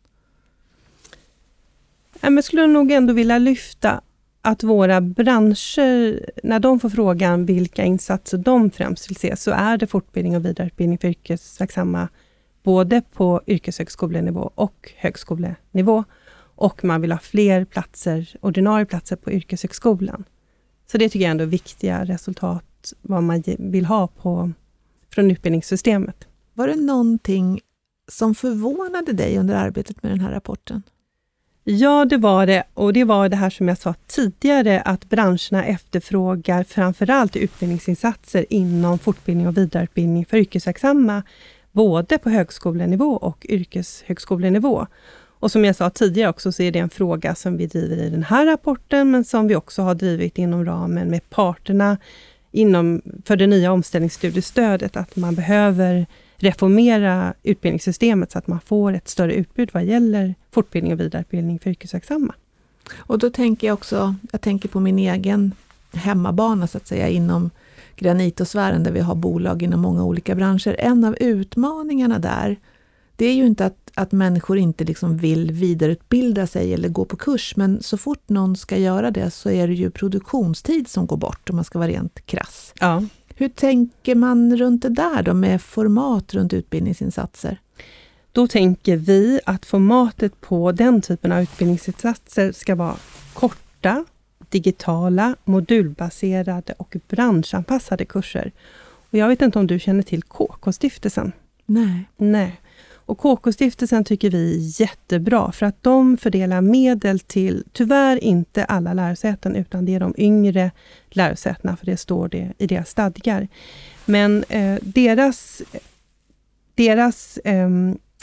Jag 2.22 2.44
skulle 2.44 2.68
nog 2.68 2.92
ändå 2.92 3.14
vilja 3.14 3.38
lyfta 3.38 4.02
att 4.42 4.64
våra 4.64 5.02
branscher, 5.02 6.26
när 6.44 6.60
de 6.60 6.80
får 6.80 6.90
frågan 6.90 7.46
vilka 7.46 7.84
insatser 7.84 8.38
de 8.38 8.72
främst 8.72 9.10
vill 9.10 9.18
se, 9.18 9.36
så 9.36 9.52
är 9.52 9.78
det 9.78 9.88
fortbildning 9.88 10.36
och 10.36 10.46
vidareutbildning 10.46 10.98
för 10.98 11.08
yrkesverksamma, 11.08 12.08
både 12.70 13.02
på 13.02 13.42
yrkeshögskolenivå 13.48 14.52
och 14.56 14.92
högskolenivå. 14.98 16.04
Och 16.56 16.84
man 16.84 17.02
vill 17.02 17.12
ha 17.12 17.20
fler 17.20 17.66
platser, 17.66 18.36
ordinarie 18.42 18.86
platser 18.86 19.16
på 19.16 19.32
yrkeshögskolan. 19.32 20.24
Så 20.92 20.98
det 20.98 21.10
tycker 21.10 21.26
jag 21.26 21.32
ändå 21.32 21.44
är 21.44 21.48
viktiga 21.48 22.06
resultat, 22.06 22.94
vad 23.02 23.24
man 23.24 23.44
vill 23.60 23.86
ha 23.86 24.08
på, 24.08 24.52
från 25.14 25.32
utbildningssystemet. 25.32 26.28
Var 26.54 26.68
det 26.68 26.76
någonting 26.76 27.62
som 28.08 28.36
förvånade 28.36 29.14
dig 29.14 29.38
under 29.38 29.56
arbetet 29.56 30.04
med 30.04 30.12
den 30.12 30.20
här 30.20 30.32
rapporten? 30.32 30.84
Ja, 31.64 32.06
det 32.06 32.18
var 32.18 32.46
det. 32.46 32.64
Och 32.74 32.94
det 32.94 33.04
var 33.04 33.30
det 33.30 33.36
här 33.36 33.50
som 33.50 33.68
jag 33.68 33.78
sa 33.78 33.94
tidigare, 34.08 34.82
att 34.82 35.10
branscherna 35.10 35.66
efterfrågar 35.66 36.64
framförallt 36.64 37.36
utbildningsinsatser 37.36 38.46
inom 38.50 39.00
fortbildning 39.00 39.48
och 39.48 39.58
vidareutbildning 39.58 40.26
för 40.26 40.38
yrkesverksamma, 40.38 41.24
både 41.72 42.18
på 42.18 42.30
högskolenivå 42.30 43.18
och 43.18 43.46
yrkeshögskolenivå. 43.50 44.88
Och 45.40 45.52
som 45.52 45.66
jag 45.66 45.76
sa 45.76 45.90
tidigare 45.90 46.30
också, 46.30 46.52
så 46.52 46.64
är 46.64 46.72
det 46.72 46.80
en 46.80 46.90
fråga 46.90 47.36
som 47.36 47.58
vi 47.58 47.68
driver 47.68 47.98
i 47.98 48.10
den 48.10 48.24
här 48.24 48.46
rapporten, 48.46 49.12
men 49.12 49.26
som 49.26 49.48
vi 49.48 49.56
också 49.56 49.82
har 49.82 49.96
drivit 49.96 50.38
inom 50.38 50.66
ramen 50.66 51.08
med 51.08 51.30
parterna 51.30 51.98
inom, 52.52 53.02
för 53.26 53.36
det 53.36 53.48
nya 53.48 53.72
omställningsstudiestödet, 53.72 54.98
att 54.98 55.16
man 55.16 55.36
behöver 55.36 56.06
reformera 56.38 57.34
utbildningssystemet 57.44 58.32
så 58.32 58.38
att 58.38 58.48
man 58.48 58.60
får 58.60 58.94
ett 58.94 59.08
större 59.08 59.34
utbud 59.34 59.70
vad 59.74 59.84
gäller 59.84 60.36
fortbildning 60.52 60.94
och 60.94 61.00
vidareutbildning 61.00 61.60
för 61.60 61.70
yrkesverksamma. 61.70 62.34
Och 62.98 63.20
då 63.20 63.30
tänker 63.30 63.68
jag 63.68 63.74
också, 63.74 64.16
jag 64.32 64.42
tänker 64.42 64.70
på 64.70 64.80
min 64.80 65.00
egen 65.00 65.54
hemmabana 65.94 66.68
så 66.68 66.78
att 66.78 66.88
säga 66.88 67.10
inom 67.10 67.50
granitosfären 68.00 68.84
där 68.84 68.92
vi 68.92 69.00
har 69.00 69.16
bolag 69.16 69.64
inom 69.64 69.82
många 69.82 70.04
olika 70.04 70.36
branscher. 70.36 70.76
En 70.80 71.04
av 71.04 71.16
utmaningarna 71.20 72.20
där, 72.20 72.60
det 73.16 73.26
är 73.26 73.34
ju 73.34 73.46
inte 73.46 73.66
att, 73.66 73.92
att 73.94 74.12
människor 74.12 74.58
inte 74.58 74.84
liksom 74.84 75.18
vill 75.18 75.52
vidareutbilda 75.52 76.48
sig 76.48 76.74
eller 76.74 76.90
gå 76.90 77.06
på 77.06 77.18
kurs, 77.18 77.54
men 77.56 77.84
så 77.84 77.98
fort 77.98 78.30
någon 78.30 78.56
ska 78.56 78.78
göra 78.78 79.12
det 79.12 79.32
så 79.32 79.50
är 79.50 79.68
det 79.68 79.74
ju 79.74 79.92
produktionstid 79.92 80.88
som 80.88 81.08
går 81.08 81.18
bort 81.18 81.50
om 81.50 81.56
man 81.56 81.66
ska 81.66 81.80
vara 81.80 81.90
rent 81.90 82.26
krass. 82.26 82.74
Ja. 82.80 83.04
Hur 83.36 83.50
tänker 83.50 84.16
man 84.16 84.58
runt 84.58 84.82
det 84.82 84.90
där 84.90 85.24
då 85.24 85.34
med 85.34 85.62
format 85.62 86.34
runt 86.34 86.54
utbildningsinsatser? 86.54 87.60
Då 88.32 88.48
tänker 88.48 88.98
vi 88.98 89.40
att 89.46 89.66
formatet 89.66 90.42
på 90.42 90.72
den 90.72 91.02
typen 91.02 91.32
av 91.32 91.42
utbildningsinsatser 91.42 92.52
ska 92.52 92.76
vara 92.76 92.96
korta, 93.34 94.06
digitala, 94.50 95.36
modulbaserade 95.44 96.74
och 96.78 96.96
branschanpassade 97.08 98.06
kurser. 98.06 98.52
Och 99.12 99.18
jag 99.18 99.28
vet 99.28 99.42
inte 99.42 99.60
om 99.60 99.68
du 99.68 99.80
känner 99.80 100.04
till 100.04 100.24
KK-stiftelsen? 100.24 101.32
Nej. 101.66 102.10
Nej. 102.18 102.62
Och 103.10 103.18
KK-stiftelsen 103.18 104.04
tycker 104.04 104.30
vi 104.30 104.56
är 104.56 104.82
jättebra, 104.82 105.52
för 105.52 105.66
att 105.66 105.84
de 105.84 106.18
fördelar 106.18 106.62
medel 106.62 107.20
till, 107.20 107.64
tyvärr 107.72 108.24
inte 108.24 108.66
alla 108.66 108.94
lärosäten, 108.94 109.56
utan 109.56 109.86
det 109.86 109.96
är 109.96 110.00
de 110.00 110.14
yngre 110.18 110.72
lärosätena, 111.10 111.78
för 111.78 111.86
det 111.86 111.98
står 111.98 112.28
det 112.28 112.54
i 112.58 112.68
deras 112.68 112.90
stadgar. 112.90 113.48
Men 114.06 114.44
eh, 114.50 114.78
deras, 114.82 115.62
deras 116.76 117.38
eh, 117.38 117.70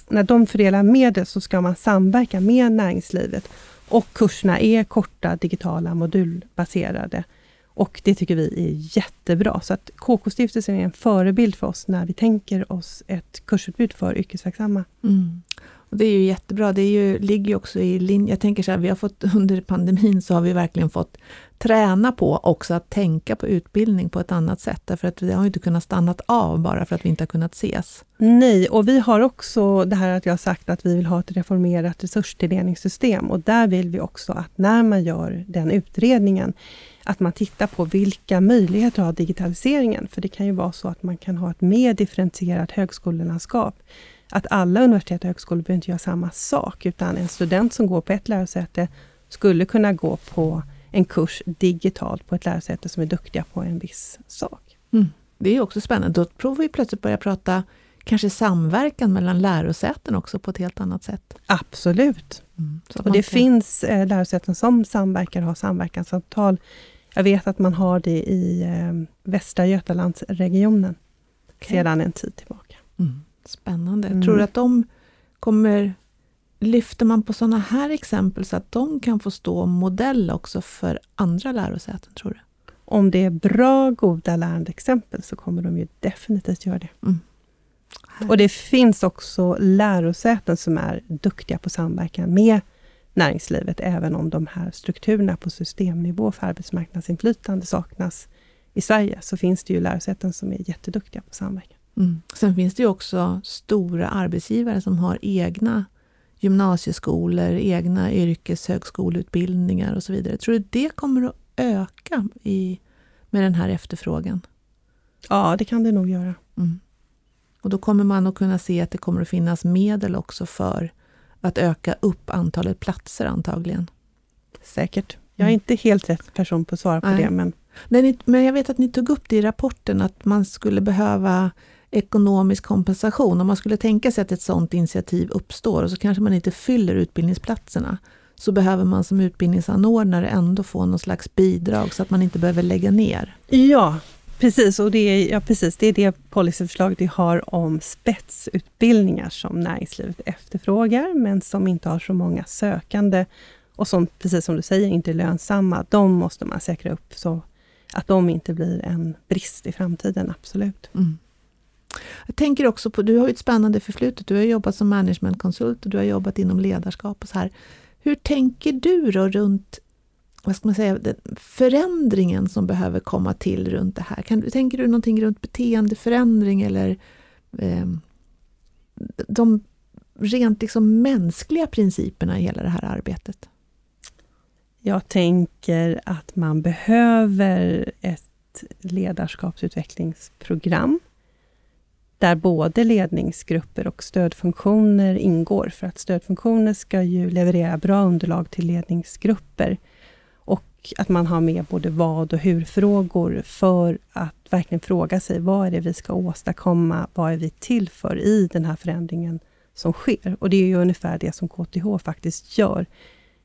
när 0.09 0.23
de 0.23 0.47
fördelar 0.47 0.83
medel 0.83 1.27
så 1.27 1.41
ska 1.41 1.61
man 1.61 1.77
samverka 1.77 2.41
med 2.41 2.73
näringslivet 2.73 3.49
och 3.89 4.07
kurserna 4.13 4.61
är 4.61 4.85
korta, 4.85 5.37
digitala, 5.37 5.95
modulbaserade. 5.95 7.25
Och 7.67 8.01
det 8.05 8.15
tycker 8.15 8.37
vi 8.37 8.47
är 8.47 8.97
jättebra. 8.97 9.61
Så 9.61 9.75
att 9.75 9.91
KK-stiftelsen 9.97 10.75
är 10.75 10.85
en 10.85 10.93
förebild 10.93 11.55
för 11.55 11.67
oss 11.67 11.89
när 11.89 12.07
vi 12.07 12.13
tänker 12.13 12.73
oss 12.73 13.03
ett 13.07 13.47
kursutbud 13.47 13.93
för 13.93 14.19
yrkesverksamma. 14.19 14.85
Mm. 15.05 15.43
Och 15.91 15.97
det 15.97 16.05
är 16.05 16.13
ju 16.13 16.25
jättebra. 16.25 16.73
Det 16.73 16.83
är 16.83 16.91
ju, 16.91 17.19
ligger 17.19 17.49
ju 17.49 17.57
också 17.57 17.81
i 17.81 17.99
linje. 17.99 18.33
Jag 18.33 18.41
tänker 18.41 18.63
så 18.63 18.71
här, 18.71 18.79
vi 18.79 18.89
har 18.89 18.97
fått 18.97 19.25
under 19.37 19.61
pandemin 19.61 20.23
så 20.23 20.35
har 20.35 20.41
vi 20.41 20.53
verkligen 20.53 20.91
fått 20.91 21.17
träna 21.59 22.13
på 22.13 22.37
också 22.37 22.75
att 22.75 22.91
tänka 22.91 23.37
på 23.37 23.47
utbildning 23.47 24.09
på 24.09 24.21
ett 24.21 24.33
annat 24.33 24.61
sätt. 24.61 24.83
Därför 24.85 25.09
att 25.09 25.23
vi 25.23 25.33
har 25.33 25.47
inte 25.47 25.59
kunnat 25.59 25.83
stanna 25.83 26.15
av 26.27 26.59
bara 26.59 26.85
för 26.85 26.95
att 26.95 27.05
vi 27.05 27.09
inte 27.09 27.23
har 27.23 27.27
kunnat 27.27 27.55
ses. 27.55 28.05
Nej, 28.19 28.69
och 28.69 28.89
vi 28.89 28.99
har 28.99 29.21
också 29.21 29.85
det 29.85 29.97
här 29.97 30.09
att 30.09 30.27
jag 30.27 30.33
har 30.33 30.39
sagt 30.39 30.71
att 30.71 30.87
vi 30.87 30.97
vill 30.97 31.07
ha 31.07 31.21
ett 31.21 31.33
reformerat 31.33 32.05
resurstilldelningssystem. 32.05 33.31
Och 33.31 33.41
där 33.41 33.67
vill 33.67 33.89
vi 33.89 34.01
också 34.01 34.33
att 34.33 34.59
när 34.59 34.83
man 34.83 35.05
gör 35.05 35.45
den 35.49 35.71
utredningen, 35.71 36.53
att 37.05 37.21
man 37.21 37.33
tittar 37.33 37.67
på 37.67 37.85
vilka 37.85 38.41
möjligheter 38.41 39.03
har 39.03 39.13
digitaliseringen? 39.13 40.09
För 40.11 40.21
det 40.21 40.29
kan 40.29 40.47
ju 40.47 40.53
vara 40.53 40.73
så 40.73 40.89
att 40.89 41.03
man 41.03 41.17
kan 41.17 41.37
ha 41.37 41.51
ett 41.51 41.61
mer 41.61 41.95
differentierat 41.95 42.71
högskolelandskap. 42.71 43.75
Att 44.31 44.47
alla 44.51 44.85
universitet 44.85 45.21
och 45.21 45.27
högskolor 45.27 45.63
behöver 45.63 45.75
inte 45.75 45.91
göra 45.91 45.99
samma 45.99 46.31
sak, 46.31 46.87
utan 46.87 47.17
en 47.17 47.29
student 47.29 47.73
som 47.73 47.87
går 47.87 48.01
på 48.01 48.13
ett 48.13 48.29
lärosäte 48.29 48.89
skulle 49.29 49.65
kunna 49.65 49.93
gå 49.93 50.17
på 50.17 50.63
en 50.91 51.05
kurs 51.05 51.43
digitalt 51.47 52.27
på 52.27 52.35
ett 52.35 52.45
lärosäte 52.45 52.89
som 52.89 53.03
är 53.03 53.07
duktiga 53.07 53.45
på 53.53 53.63
en 53.63 53.79
viss 53.79 54.19
sak. 54.27 54.77
Mm. 54.93 55.07
Det 55.39 55.57
är 55.57 55.61
också 55.61 55.81
spännande. 55.81 56.21
Då 56.21 56.25
provar 56.25 56.57
vi 56.57 56.69
plötsligt 56.69 57.03
börja 57.03 57.17
prata 57.17 57.63
kanske 58.05 58.31
samverkan 58.31 59.13
mellan 59.13 59.43
lärosäten 59.43 60.15
också 60.15 60.39
på 60.39 60.51
ett 60.51 60.59
helt 60.59 60.81
annat 60.81 61.03
sätt. 61.03 61.35
Absolut. 61.47 62.43
Mm. 62.59 62.81
och 62.99 63.13
det 63.13 63.23
kan... 63.23 63.39
finns 63.39 63.85
eh, 63.85 64.07
lärosäten 64.07 64.55
som 64.55 64.85
samverkar 64.85 65.43
och 65.43 65.49
har 65.49 65.55
samverkansavtal 65.55 66.59
jag 67.17 67.23
vet 67.23 67.47
att 67.47 67.59
man 67.59 67.75
har 67.75 68.01
det 68.01 68.23
i 68.23 68.63
eh, 68.63 68.93
Västra 69.31 69.67
Götalandsregionen 69.67 70.95
okay. 71.57 71.69
sedan 71.69 72.01
en 72.01 72.13
tid 72.13 72.37
tillbaka. 72.37 72.77
Mm. 72.99 73.25
Spännande. 73.49 74.09
Mm. 74.09 74.23
Tror 74.23 74.37
du 74.37 74.43
att 74.43 74.55
de 74.55 74.85
kommer... 75.41 75.95
Lyfter 76.61 77.07
man 77.07 77.23
på 77.23 77.33
sådana 77.33 77.59
här 77.59 77.91
exempel 77.91 78.45
så 78.45 78.57
att 78.57 78.73
de 78.73 79.01
kan 79.01 79.21
få 79.21 79.31
stå 79.31 79.67
modell 79.67 80.31
också 80.31 80.61
för 80.61 80.99
andra 81.15 81.53
lärosäten, 81.53 82.13
tror 82.15 82.31
du? 82.31 82.41
Om 82.85 83.11
det 83.11 83.25
är 83.25 83.31
bra, 83.31 83.91
goda 83.91 84.37
lärandeexempel 84.37 85.23
så 85.23 85.37
kommer 85.37 85.63
de 85.63 85.79
ju 85.79 85.87
definitivt 86.01 86.67
göra 86.67 86.79
det. 86.79 86.89
Mm. 87.03 87.21
Och 88.29 88.37
det 88.37 88.49
finns 88.49 89.03
också 89.03 89.57
lärosäten 89.61 90.57
som 90.57 90.79
är 90.79 91.03
duktiga 91.09 91.59
på 91.59 91.71
samverkan 91.71 92.35
med 92.35 92.61
näringslivet, 93.15 93.81
även 93.81 94.15
om 94.15 94.31
de 94.31 94.47
här 94.53 94.71
strukturerna 94.71 95.37
på 95.37 95.51
systemnivå 95.51 96.33
för 96.33 96.47
arbetsmarknadsinflytande 96.47 97.67
saknas 97.67 98.29
i 98.75 98.81
Sverige, 98.81 99.19
så 99.23 99.37
finns 99.37 99.65
det 99.65 99.75
ju 99.75 99.81
lärosäten 99.81 100.33
som 100.33 100.53
är 100.53 100.69
jätteduktiga 100.69 101.23
på 101.23 101.35
samverkan. 101.35 101.76
Mm. 101.97 102.23
Sen 102.35 102.55
finns 102.55 102.75
det 102.75 102.83
ju 102.83 102.89
också 102.89 103.41
stora 103.45 104.09
arbetsgivare 104.09 104.81
som 104.81 104.99
har 104.99 105.19
egna 105.23 105.85
gymnasieskolor, 106.39 107.51
egna 107.51 108.13
yrkeshögskoleutbildningar 108.13 109.95
och 109.95 110.03
så 110.03 110.13
vidare. 110.13 110.37
Tror 110.37 110.53
du 110.55 110.65
det 110.71 110.97
kommer 110.97 111.23
att 111.23 111.37
öka 111.57 112.29
i, 112.43 112.81
med 113.31 113.43
den 113.43 113.55
här 113.55 113.69
efterfrågan? 113.69 114.41
Ja, 115.29 115.57
det 115.59 115.65
kan 115.65 115.83
det 115.83 115.93
nog 115.93 116.11
göra. 116.11 116.35
Mm. 116.57 116.81
Och 117.63 117.71
då 117.71 117.79
kommer 117.79 118.05
man 118.05 118.27
att 118.27 118.35
kunna 118.35 118.59
se 118.59 118.81
att 118.81 118.91
det 118.91 118.99
kommer 118.99 119.23
att 119.23 119.29
finnas 119.29 119.65
medel 119.65 120.17
också 120.17 120.47
för 120.47 120.93
att 121.41 121.59
öka 121.59 121.95
upp 122.01 122.31
antalet 122.31 122.81
platser 122.81 123.27
antagligen. 123.27 123.91
Säkert. 124.63 125.17
Jag 125.35 125.45
är 125.45 125.51
mm. 125.51 125.55
inte 125.55 125.75
helt 125.75 126.11
rätt 126.11 126.35
person 126.35 126.65
på 126.65 126.75
att 126.75 126.81
svara 126.81 127.01
på 127.01 127.09
Nej. 127.09 127.23
det. 127.25 127.31
Men... 127.31 127.53
Men 128.25 128.45
jag 128.45 128.53
vet 128.53 128.71
att 128.71 128.79
ni 128.79 128.89
tog 128.89 129.11
upp 129.11 129.29
det 129.29 129.37
i 129.37 129.43
rapporten 129.43 130.03
att 130.03 130.25
man 130.25 130.45
skulle 130.45 130.81
behöva 130.81 131.51
ekonomisk 131.97 132.65
kompensation. 132.65 133.41
Om 133.41 133.47
man 133.47 133.57
skulle 133.57 133.77
tänka 133.77 134.11
sig 134.11 134.23
att 134.23 134.33
ett 134.33 134.43
sådant 134.43 134.75
initiativ 134.75 135.31
uppstår 135.31 135.83
och 135.83 135.91
så 135.91 135.97
kanske 135.97 136.23
man 136.23 136.33
inte 136.33 136.51
fyller 136.51 136.95
utbildningsplatserna 136.95 137.99
så 138.35 138.53
behöver 138.53 138.85
man 138.85 139.05
som 139.05 139.21
utbildningsanordnare 139.21 140.29
ändå 140.29 140.63
få 140.63 140.87
någon 140.87 140.99
slags 140.99 141.35
bidrag 141.35 141.95
så 141.95 142.03
att 142.03 142.11
man 142.11 142.23
inte 142.23 142.39
behöver 142.39 142.63
lägga 142.63 142.91
ner. 142.91 143.37
Ja, 143.49 143.99
precis. 144.39 144.79
Och 144.79 144.91
det 144.91 144.99
är, 144.99 145.33
ja, 145.33 145.41
precis, 145.41 145.77
det, 145.77 145.87
är 145.87 145.93
det 145.93 146.31
policyförslaget 146.31 147.01
vi 147.01 147.07
har 147.07 147.55
om 147.55 147.81
spetsutbildningar 147.81 149.29
som 149.29 149.61
näringslivet 149.61 150.21
efterfrågar, 150.27 151.15
men 151.15 151.41
som 151.41 151.69
inte 151.69 151.89
har 151.89 151.99
så 151.99 152.13
många 152.13 152.45
sökande 152.45 153.27
och 153.77 153.89
som, 153.89 154.07
precis 154.07 154.45
som 154.45 154.57
du 154.57 154.63
säger, 154.63 154.89
inte 154.89 155.11
är 155.11 155.15
lönsamma. 155.15 155.85
De 155.89 156.13
måste 156.13 156.45
man 156.45 156.61
säkra 156.61 156.93
upp 156.93 157.15
så 157.15 157.41
att 157.93 158.07
de 158.07 158.29
inte 158.29 158.55
blir 158.55 158.85
en 158.85 159.17
brist 159.29 159.67
i 159.67 159.73
framtiden, 159.73 160.31
absolut. 160.39 160.91
Mm. 160.95 161.19
Jag 162.27 162.37
tänker 162.37 162.67
också 162.67 162.91
på, 162.91 163.03
du 163.03 163.19
har 163.19 163.27
ju 163.27 163.33
ett 163.33 163.39
spännande 163.39 163.81
förflutet. 163.81 164.27
Du 164.27 164.35
har 164.35 164.43
jobbat 164.43 164.75
som 164.75 164.89
managementkonsult 164.89 165.85
och 165.85 165.91
du 165.91 165.97
har 165.97 166.05
jobbat 166.05 166.39
inom 166.39 166.61
ledarskap 166.61 167.23
och 167.23 167.29
så 167.29 167.39
här. 167.39 167.51
Hur 167.99 168.15
tänker 168.15 168.73
du 168.73 169.11
då 169.11 169.29
runt 169.29 169.81
vad 170.47 170.57
ska 170.57 170.69
man 170.69 170.75
säga, 170.75 170.99
den 170.99 171.17
förändringen 171.37 172.49
som 172.49 172.67
behöver 172.67 173.01
komma 173.01 173.35
till 173.35 173.71
runt 173.71 173.97
det 173.97 174.05
här? 174.09 174.23
Kan, 174.23 174.43
tänker 174.43 174.79
du 174.79 174.87
någonting 174.87 175.23
runt 175.23 175.41
beteendeförändring 175.41 176.63
eller 176.63 176.99
eh, 177.59 177.87
de 179.29 179.61
rent 180.19 180.63
liksom 180.63 181.03
mänskliga 181.03 181.67
principerna 181.67 182.39
i 182.39 182.43
hela 182.43 182.63
det 182.63 182.69
här 182.69 182.85
arbetet? 182.85 183.49
Jag 184.81 185.09
tänker 185.09 186.01
att 186.05 186.37
man 186.37 186.63
behöver 186.63 187.93
ett 188.01 188.65
ledarskapsutvecklingsprogram 188.81 191.01
där 192.19 192.35
både 192.35 192.85
ledningsgrupper 192.85 193.87
och 193.87 194.03
stödfunktioner 194.03 195.15
ingår. 195.15 195.69
För 195.69 195.87
att 195.87 195.99
stödfunktioner 195.99 196.75
ska 196.75 197.03
ju 197.03 197.31
leverera 197.31 197.79
bra 197.79 198.03
underlag 198.03 198.51
till 198.51 198.67
ledningsgrupper. 198.67 199.77
Och 200.35 200.95
att 200.99 201.09
man 201.09 201.27
har 201.27 201.41
med 201.41 201.65
både 201.65 201.91
vad 201.91 202.33
och 202.33 202.39
hur-frågor 202.39 203.43
för 203.45 203.99
att 204.13 204.35
verkligen 204.51 204.81
fråga 204.81 205.21
sig, 205.21 205.41
vad 205.41 205.67
är 205.67 205.71
det 205.71 205.81
vi 205.81 205.95
ska 205.95 206.13
åstadkomma? 206.13 207.07
Vad 207.15 207.33
är 207.33 207.37
vi 207.37 207.51
till 207.51 207.89
för 207.89 208.19
i 208.19 208.49
den 208.53 208.65
här 208.65 208.77
förändringen 208.77 209.41
som 209.75 209.93
sker? 209.93 210.37
Och 210.41 210.51
det 210.51 210.57
är 210.57 210.67
ju 210.67 210.77
ungefär 210.77 211.19
det 211.19 211.35
som 211.35 211.49
KTH 211.49 211.99
faktiskt 212.05 212.59
gör. 212.59 212.87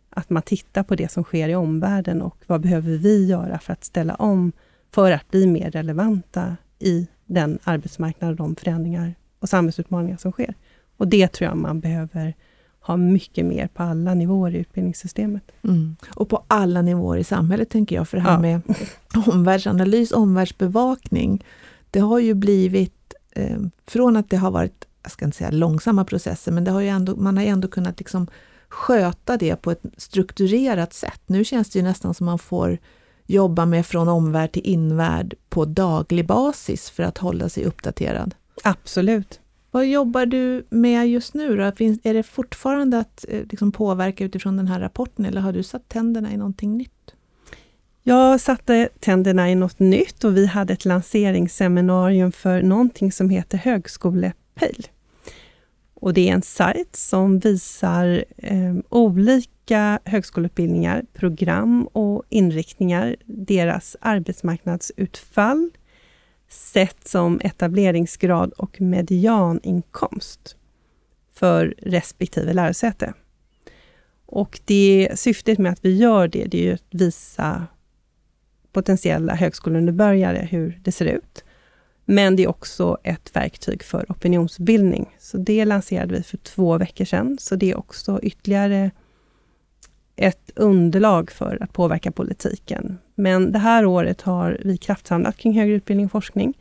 Att 0.10 0.30
man 0.30 0.42
tittar 0.42 0.84
på 0.84 0.96
det 0.96 1.12
som 1.12 1.24
sker 1.24 1.50
i 1.50 1.56
omvärlden 1.56 2.22
och 2.22 2.38
vad 2.48 2.62
behöver 2.62 2.98
vi 2.98 3.26
göra 3.26 3.60
för 3.60 3.74
att 3.74 3.84
ställa 3.84 4.16
om 4.16 4.52
för 4.92 5.12
att 5.12 5.32
bli 5.32 5.48
mer 5.48 5.72
relevanta 5.72 6.58
i 6.80 7.08
den 7.34 7.60
arbetsmarknad 7.63 8.30
och 8.30 8.36
de 8.36 8.56
förändringar 8.56 9.15
och 9.39 9.50
samhällsutmaningar 9.50 10.17
som 10.17 10.32
sker. 10.32 10.54
Och 10.98 11.08
det 11.08 11.28
tror 11.28 11.50
jag 11.50 11.58
man 11.58 11.80
behöver 11.80 12.36
ha 12.80 12.98
mycket 12.98 13.46
mer 13.46 13.67
på 13.67 13.84
alla 13.84 14.13
nivåer 14.13 14.56
i 14.56 14.58
utbildningssystemet. 14.58 15.52
Mm. 15.63 15.96
Och 16.15 16.30
på 16.30 16.44
alla 16.48 16.82
nivåer 16.82 17.17
i 17.17 17.24
samhället, 17.24 17.70
tänker 17.70 17.96
jag, 17.96 18.08
för 18.08 18.17
det 18.17 18.24
här 18.24 18.34
ja. 18.34 18.39
med 18.39 18.62
omvärldsanalys, 19.28 20.12
omvärldsbevakning, 20.12 21.46
det 21.91 22.00
har 22.00 22.20
ju 22.20 22.34
blivit, 22.34 23.13
eh, 23.32 23.60
från 23.88 24.17
att 24.17 24.30
det 24.30 24.38
har 24.38 24.52
varit, 24.52 24.86
jag 25.04 25.12
ska 25.12 25.26
inte 25.26 25.38
säga 25.38 25.52
långsamma 25.52 26.06
processer, 26.06 26.52
men 26.52 26.63
det 26.63 26.72
har 26.72 26.82
ju 26.82 26.88
ändå, 26.88 27.15
man 27.15 27.38
har 27.38 27.44
ju 27.44 27.50
ändå 27.50 27.67
kunnat 27.67 28.00
liksom 28.00 28.28
sköta 28.70 29.38
det 29.38 29.56
på 29.56 29.72
ett 29.72 29.82
strukturerat 29.98 30.94
sätt. 30.94 31.22
Nu 31.26 31.44
känns 31.44 31.70
det 31.70 31.80
ju 31.80 31.84
nästan 31.84 32.13
som 32.13 32.26
man 32.26 32.39
får 32.39 32.78
jobba 33.28 33.66
med 33.66 33.86
från 33.86 34.08
omvärld 34.08 34.52
till 34.52 34.66
invärld 34.66 35.34
på 35.50 35.66
daglig 35.66 36.28
basis 36.28 36.90
för 36.90 37.04
att 37.04 37.18
hålla 37.18 37.50
sig 37.50 37.66
uppdaterad? 37.66 38.36
Absolut. 38.64 39.40
Vad 39.72 39.86
jobbar 39.86 40.26
du 40.26 40.66
med 40.70 41.10
just 41.10 41.34
nu? 41.34 41.58
Då? 41.58 41.72
Finns, 41.72 42.00
är 42.04 42.14
det 42.14 42.24
fortfarande 42.24 43.00
att 43.00 43.26
eh, 43.30 43.42
liksom 43.50 43.72
påverka 43.72 44.24
utifrån 44.24 44.58
den 44.58 44.68
här 44.68 44.80
rapporten 44.80 45.26
eller 45.26 45.42
har 45.42 45.54
du 45.54 45.64
satt 45.64 45.90
tänderna 45.90 46.32
i 46.34 46.38
någonting 46.38 46.78
nytt? 46.78 47.16
Jag 48.04 48.42
satte 48.42 48.90
tänderna 49.00 49.52
i 49.52 49.56
något 49.56 49.80
nytt 49.80 50.24
och 50.24 50.38
vi 50.38 50.46
hade 50.46 50.74
ett 50.74 50.86
lanseringsseminarium 50.86 52.32
för 52.32 52.62
någonting 52.62 53.12
som 53.12 53.30
heter 53.30 53.58
Högskolepejl. 53.58 54.88
Och 56.02 56.14
det 56.14 56.30
är 56.30 56.34
en 56.34 56.42
sajt 56.42 56.96
som 56.96 57.40
visar 57.40 58.26
eh, 58.38 58.76
olika 58.90 60.00
högskoleutbildningar, 60.06 61.06
program 61.14 61.88
och 61.88 62.24
inriktningar, 62.30 63.16
deras 63.26 63.98
arbetsmarknadsutfall, 64.00 65.70
sett 66.50 67.08
som 67.08 67.42
etableringsgrad 67.44 68.54
och 68.54 68.82
medianinkomst 68.82 70.56
för 71.34 71.76
respektive 71.78 72.54
lärosäte. 72.54 73.14
Och 74.26 74.60
det 74.66 75.12
syftet 75.16 75.60
med 75.60 75.72
att 75.72 75.86
vi 75.86 75.98
gör 75.98 76.28
det, 76.28 76.46
det 76.46 76.58
är 76.58 76.64
ju 76.64 76.74
att 76.74 76.88
visa 76.90 77.68
potentiella 78.72 79.36
högskoleunderbörjare 79.36 80.48
hur 80.52 80.80
det 80.84 80.92
ser 80.92 81.06
ut. 81.06 81.44
Men 82.06 82.36
det 82.36 82.44
är 82.44 82.48
också 82.48 82.98
ett 83.04 83.36
verktyg 83.36 83.84
för 83.84 84.06
opinionsbildning. 84.10 85.16
Så 85.20 85.38
det 85.38 85.66
lanserade 85.66 86.14
vi 86.14 86.24
för 86.24 86.38
två 86.38 86.78
veckor 86.78 87.06
sedan. 87.06 87.38
Så 87.40 87.56
det 87.56 87.72
är 87.72 87.78
också 87.78 88.20
ytterligare 88.24 88.92
ett 90.16 90.52
underlag 90.56 91.32
för 91.32 91.58
att 91.64 91.74
påverka 91.74 92.12
politiken. 92.12 92.98
Men 93.16 93.52
det 93.52 93.60
här 93.60 93.86
året 93.86 94.22
har 94.22 94.62
vi 94.66 94.78
kraftsamlat 94.78 95.38
kring 95.38 95.54
högre 95.54 95.76
utbildning 95.76 96.06
och 96.06 96.12
forskning. 96.12 96.58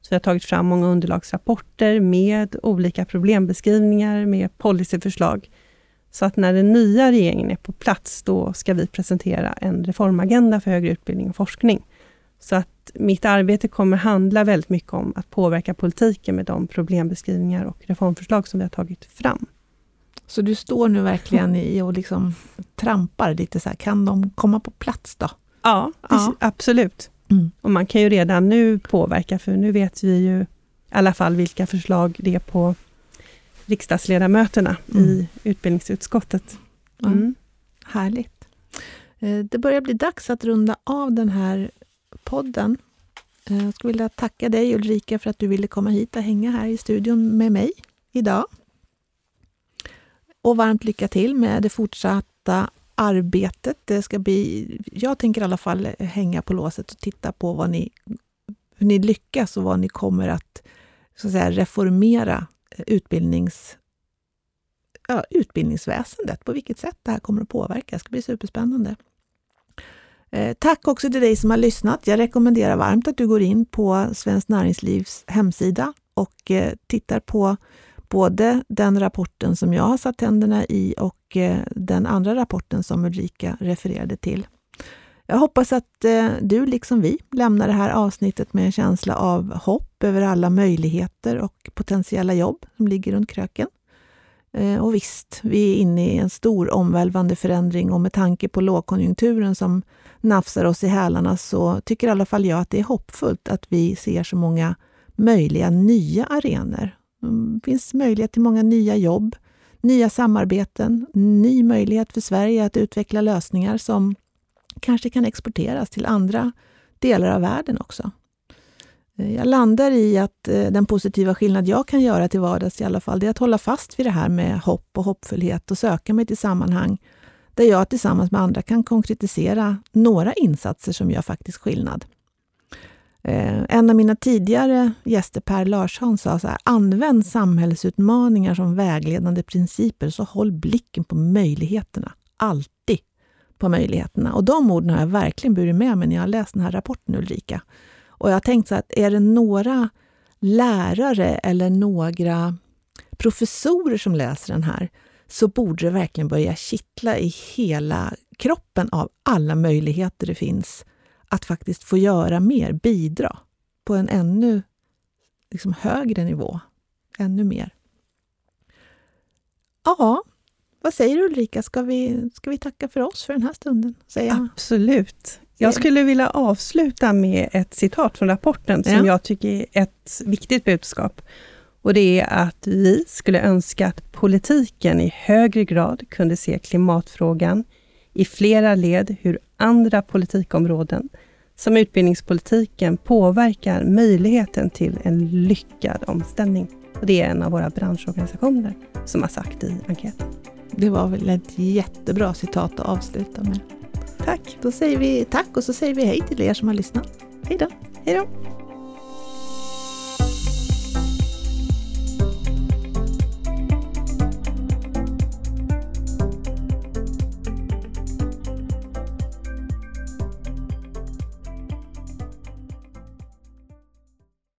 Så 0.00 0.08
vi 0.10 0.14
har 0.14 0.20
tagit 0.20 0.44
fram 0.44 0.66
många 0.66 0.86
underlagsrapporter 0.86 2.00
med 2.00 2.56
olika 2.62 3.04
problembeskrivningar, 3.04 4.26
med 4.26 4.58
policyförslag. 4.58 5.50
Så 6.10 6.24
att 6.24 6.36
när 6.36 6.52
den 6.52 6.72
nya 6.72 7.10
regeringen 7.10 7.50
är 7.50 7.56
på 7.56 7.72
plats, 7.72 8.22
då 8.22 8.52
ska 8.52 8.74
vi 8.74 8.86
presentera 8.86 9.52
en 9.52 9.84
reformagenda 9.84 10.60
för 10.60 10.70
högre 10.70 10.90
utbildning 10.90 11.30
och 11.30 11.36
forskning. 11.36 11.82
Så 12.44 12.56
att 12.56 12.90
mitt 12.94 13.24
arbete 13.24 13.68
kommer 13.68 13.96
handla 13.96 14.44
väldigt 14.44 14.70
mycket 14.70 14.92
om 14.92 15.12
att 15.16 15.30
påverka 15.30 15.74
politiken 15.74 16.36
med 16.36 16.46
de 16.46 16.66
problembeskrivningar 16.66 17.64
och 17.64 17.76
reformförslag 17.80 18.48
som 18.48 18.60
vi 18.60 18.64
har 18.64 18.70
tagit 18.70 19.04
fram. 19.04 19.46
Så 20.26 20.42
du 20.42 20.54
står 20.54 20.88
nu 20.88 21.00
verkligen 21.00 21.56
i 21.56 21.82
och 21.82 21.92
liksom 21.92 22.34
trampar 22.74 23.34
lite 23.34 23.60
så 23.60 23.68
här, 23.68 23.76
kan 23.76 24.04
de 24.04 24.30
komma 24.30 24.60
på 24.60 24.70
plats 24.70 25.16
då? 25.16 25.30
Ja, 25.62 25.92
ja. 26.10 26.34
absolut. 26.38 27.10
Mm. 27.30 27.50
Och 27.60 27.70
man 27.70 27.86
kan 27.86 28.00
ju 28.00 28.08
redan 28.08 28.48
nu 28.48 28.78
påverka, 28.78 29.38
för 29.38 29.56
nu 29.56 29.72
vet 29.72 30.04
vi 30.04 30.16
ju 30.16 30.40
i 30.40 30.46
alla 30.90 31.14
fall 31.14 31.36
vilka 31.36 31.66
förslag 31.66 32.16
det 32.18 32.34
är 32.34 32.38
på 32.38 32.74
riksdagsledamöterna 33.66 34.76
mm. 34.94 35.04
i 35.04 35.28
utbildningsutskottet. 35.42 36.58
Mm. 37.04 37.34
Härligt. 37.84 38.44
Eh, 39.18 39.38
det 39.38 39.58
börjar 39.58 39.80
bli 39.80 39.92
dags 39.92 40.30
att 40.30 40.44
runda 40.44 40.76
av 40.84 41.12
den 41.12 41.28
här 41.28 41.70
podden. 42.32 42.78
Eh, 43.50 43.64
jag 43.64 43.74
skulle 43.74 43.92
vilja 43.92 44.08
tacka 44.08 44.48
dig 44.48 44.74
Ulrika 44.74 45.18
för 45.18 45.30
att 45.30 45.38
du 45.38 45.46
ville 45.46 45.66
komma 45.66 45.90
hit 45.90 46.16
och 46.16 46.22
hänga 46.22 46.50
här 46.50 46.66
i 46.66 46.76
studion 46.76 47.36
med 47.36 47.52
mig 47.52 47.72
idag. 48.12 48.44
Och 50.42 50.56
varmt 50.56 50.84
lycka 50.84 51.08
till 51.08 51.34
med 51.34 51.62
det 51.62 51.68
fortsatta 51.68 52.70
arbetet. 52.94 53.78
Det 53.84 54.02
ska 54.02 54.18
bli, 54.18 54.78
jag 54.92 55.18
tänker 55.18 55.40
i 55.40 55.44
alla 55.44 55.56
fall 55.56 55.88
hänga 55.98 56.42
på 56.42 56.52
låset 56.52 56.90
och 56.90 56.98
titta 56.98 57.32
på 57.32 57.52
vad 57.52 57.70
ni, 57.70 57.90
hur 58.76 58.86
ni 58.86 58.98
lyckas 58.98 59.56
och 59.56 59.62
vad 59.62 59.78
ni 59.78 59.88
kommer 59.88 60.28
att, 60.28 60.62
så 61.16 61.26
att 61.26 61.32
säga, 61.32 61.50
reformera 61.50 62.46
eh, 62.70 62.84
utbildnings, 62.86 63.76
ja, 65.08 65.24
utbildningsväsendet. 65.30 66.44
På 66.44 66.52
vilket 66.52 66.78
sätt 66.78 66.98
det 67.02 67.10
här 67.10 67.20
kommer 67.20 67.42
att 67.42 67.48
påverka. 67.48 67.96
Det 67.96 68.00
ska 68.00 68.10
bli 68.10 68.22
superspännande. 68.22 68.96
Eh, 70.32 70.54
tack 70.58 70.88
också 70.88 71.10
till 71.10 71.20
dig 71.20 71.36
som 71.36 71.50
har 71.50 71.56
lyssnat. 71.56 72.06
Jag 72.06 72.18
rekommenderar 72.18 72.76
varmt 72.76 73.08
att 73.08 73.16
du 73.16 73.28
går 73.28 73.42
in 73.42 73.66
på 73.66 74.06
Svenskt 74.12 74.48
Näringslivs 74.48 75.24
hemsida 75.26 75.92
och 76.14 76.50
eh, 76.50 76.72
tittar 76.86 77.20
på 77.20 77.56
både 78.08 78.64
den 78.68 79.00
rapporten 79.00 79.56
som 79.56 79.74
jag 79.74 79.82
har 79.82 79.96
satt 79.96 80.18
tänderna 80.18 80.64
i 80.64 80.94
och 80.98 81.36
eh, 81.36 81.58
den 81.70 82.06
andra 82.06 82.34
rapporten 82.34 82.82
som 82.82 83.04
Ulrika 83.04 83.56
refererade 83.60 84.16
till. 84.16 84.46
Jag 85.26 85.36
hoppas 85.38 85.72
att 85.72 86.04
du, 86.40 86.66
liksom 86.66 87.00
vi, 87.00 87.18
lämnar 87.30 87.66
det 87.66 87.72
här 87.72 87.90
avsnittet 87.90 88.52
med 88.52 88.64
en 88.66 88.72
känsla 88.72 89.16
av 89.16 89.54
hopp 89.54 90.04
över 90.04 90.22
alla 90.22 90.50
möjligheter 90.50 91.38
och 91.38 91.70
potentiella 91.74 92.34
jobb 92.34 92.66
som 92.76 92.88
ligger 92.88 93.12
runt 93.12 93.30
kröken. 93.30 93.68
Och 94.80 94.94
visst, 94.94 95.40
vi 95.42 95.72
är 95.72 95.76
inne 95.76 96.14
i 96.14 96.18
en 96.18 96.30
stor 96.30 96.74
omvälvande 96.74 97.36
förändring 97.36 97.92
och 97.92 98.00
med 98.00 98.12
tanke 98.12 98.48
på 98.48 98.60
lågkonjunkturen 98.60 99.54
som 99.54 99.82
nafsar 100.22 100.64
oss 100.64 100.84
i 100.84 100.86
hälarna 100.86 101.36
så 101.36 101.80
tycker 101.80 102.06
i 102.06 102.10
alla 102.10 102.26
fall 102.26 102.44
jag 102.44 102.60
att 102.60 102.70
det 102.70 102.78
är 102.78 102.84
hoppfullt 102.84 103.48
att 103.48 103.66
vi 103.68 103.96
ser 103.96 104.22
så 104.22 104.36
många 104.36 104.74
möjliga 105.16 105.70
nya 105.70 106.24
arenor. 106.24 106.90
Det 107.54 107.60
finns 107.64 107.94
möjlighet 107.94 108.32
till 108.32 108.42
många 108.42 108.62
nya 108.62 108.96
jobb, 108.96 109.36
nya 109.80 110.10
samarbeten, 110.10 111.06
ny 111.14 111.62
möjlighet 111.62 112.12
för 112.12 112.20
Sverige 112.20 112.64
att 112.64 112.76
utveckla 112.76 113.20
lösningar 113.20 113.78
som 113.78 114.14
kanske 114.80 115.10
kan 115.10 115.24
exporteras 115.24 115.90
till 115.90 116.06
andra 116.06 116.52
delar 116.98 117.28
av 117.28 117.40
världen 117.40 117.76
också. 117.80 118.10
Eh, 119.18 119.34
jag 119.34 119.46
landar 119.46 119.90
i 119.90 120.18
att 120.18 120.48
eh, 120.48 120.70
den 120.70 120.86
positiva 120.86 121.34
skillnad 121.34 121.68
jag 121.68 121.88
kan 121.88 122.00
göra 122.00 122.28
till 122.28 122.40
vardags 122.40 122.80
i 122.80 122.84
alla 122.84 123.00
fall, 123.00 123.20
det 123.20 123.26
är 123.26 123.30
att 123.30 123.38
hålla 123.38 123.58
fast 123.58 123.98
vid 123.98 124.06
det 124.06 124.10
här 124.10 124.28
med 124.28 124.60
hopp 124.60 124.98
och 124.98 125.04
hoppfullhet 125.04 125.70
och 125.70 125.78
söka 125.78 126.14
mig 126.14 126.26
till 126.26 126.36
sammanhang 126.36 126.98
där 127.54 127.64
jag 127.64 127.88
tillsammans 127.88 128.30
med 128.30 128.40
andra 128.40 128.62
kan 128.62 128.84
konkretisera 128.84 129.76
några 129.92 130.32
insatser 130.32 130.92
som 130.92 131.10
gör 131.10 131.22
faktiskt 131.22 131.58
skillnad. 131.58 132.04
Eh, 133.24 133.62
en 133.68 133.90
av 133.90 133.96
mina 133.96 134.16
tidigare 134.16 134.92
gäster, 135.04 135.40
Per 135.40 135.64
Larsson, 135.64 136.18
sa 136.18 136.38
så 136.38 136.48
här, 136.48 136.58
använd 136.64 137.26
samhällsutmaningar 137.26 138.54
som 138.54 138.74
vägledande 138.74 139.42
principer, 139.42 140.10
så 140.10 140.22
håll 140.22 140.52
blicken 140.52 141.04
på 141.04 141.16
möjligheterna. 141.16 142.12
Alltid 142.36 142.98
på 143.58 143.68
möjligheterna. 143.68 144.32
Och 144.32 144.44
de 144.44 144.70
orden 144.70 144.90
har 144.90 145.00
jag 145.00 145.06
verkligen 145.06 145.54
burit 145.54 145.74
med 145.74 145.98
mig 145.98 146.08
när 146.08 146.16
jag 146.16 146.22
har 146.22 146.28
läst 146.28 146.54
den 146.54 146.62
här 146.62 146.72
rapporten, 146.72 147.14
Ulrika. 147.14 147.62
Och 148.06 148.28
jag 148.28 148.34
har 148.34 148.40
tänkt 148.40 148.68
så 148.68 148.74
att 148.74 148.92
är 148.96 149.10
det 149.10 149.20
några 149.20 149.88
lärare 150.40 151.26
eller 151.26 151.70
några 151.70 152.56
professorer 153.16 153.98
som 153.98 154.14
läser 154.14 154.52
den 154.52 154.62
här, 154.62 154.90
så 155.32 155.48
borde 155.48 155.86
det 155.86 155.90
verkligen 155.90 156.28
börja 156.28 156.56
kittla 156.56 157.18
i 157.18 157.34
hela 157.54 158.14
kroppen 158.36 158.88
av 158.92 159.10
alla 159.22 159.54
möjligheter 159.54 160.26
det 160.26 160.34
finns 160.34 160.84
att 161.28 161.44
faktiskt 161.44 161.84
få 161.84 161.98
göra 161.98 162.40
mer, 162.40 162.72
bidra 162.72 163.38
på 163.84 163.94
en 163.94 164.08
ännu 164.08 164.62
liksom, 165.50 165.72
högre 165.72 166.24
nivå. 166.24 166.60
Ännu 167.18 167.44
mer. 167.44 167.74
Ja, 169.84 170.22
vad 170.80 170.94
säger 170.94 171.16
du 171.16 171.24
Ulrika? 171.24 171.62
Ska 171.62 171.82
vi, 171.82 172.30
ska 172.34 172.50
vi 172.50 172.58
tacka 172.58 172.88
för 172.88 173.00
oss 173.00 173.24
för 173.24 173.32
den 173.32 173.42
här 173.42 173.52
stunden? 173.52 173.94
Säger 174.06 174.48
Absolut. 174.52 175.40
Jag 175.56 175.74
skulle 175.74 176.02
vilja 176.02 176.30
avsluta 176.30 177.12
med 177.12 177.48
ett 177.52 177.74
citat 177.74 178.18
från 178.18 178.28
rapporten 178.28 178.84
som 178.84 178.92
ja. 178.92 179.06
jag 179.06 179.22
tycker 179.22 179.48
är 179.48 179.82
ett 179.82 180.20
viktigt 180.24 180.64
budskap. 180.64 181.22
Och 181.82 181.94
det 181.94 182.20
är 182.20 182.32
att 182.32 182.66
vi 182.66 183.04
skulle 183.06 183.40
önska 183.40 183.86
att 183.86 184.12
politiken 184.12 185.00
i 185.00 185.12
högre 185.16 185.64
grad 185.64 186.02
kunde 186.08 186.36
se 186.36 186.58
klimatfrågan 186.58 187.64
i 188.14 188.24
flera 188.24 188.74
led 188.74 189.16
hur 189.20 189.38
andra 189.56 190.02
politikområden, 190.02 191.08
som 191.56 191.76
utbildningspolitiken, 191.76 192.96
påverkar 192.96 193.84
möjligheten 193.84 194.70
till 194.70 194.98
en 195.02 195.46
lyckad 195.46 196.04
omställning. 196.06 196.68
Och 197.00 197.06
det 197.06 197.22
är 197.22 197.30
en 197.30 197.42
av 197.42 197.52
våra 197.52 197.70
branschorganisationer 197.70 198.74
som 199.04 199.22
har 199.22 199.28
sagt 199.28 199.64
i 199.64 199.76
enkäten. 199.88 200.28
Det 200.70 200.90
var 200.90 201.08
väl 201.08 201.28
ett 201.28 201.58
jättebra 201.58 202.34
citat 202.34 202.80
att 202.80 202.86
avsluta 202.86 203.42
med. 203.42 203.60
Tack! 204.18 204.58
Då 204.62 204.72
säger 204.72 204.98
vi 204.98 205.24
tack 205.24 205.56
och 205.56 205.64
så 205.64 205.72
säger 205.72 205.94
vi 205.94 206.04
hej 206.04 206.20
till 206.28 206.40
er 206.40 206.54
som 206.54 206.68
har 206.68 206.74
lyssnat. 206.74 207.08
Hej 207.44 207.58
då! 207.58 207.68
Hej 208.04 208.14
då! 208.16 208.51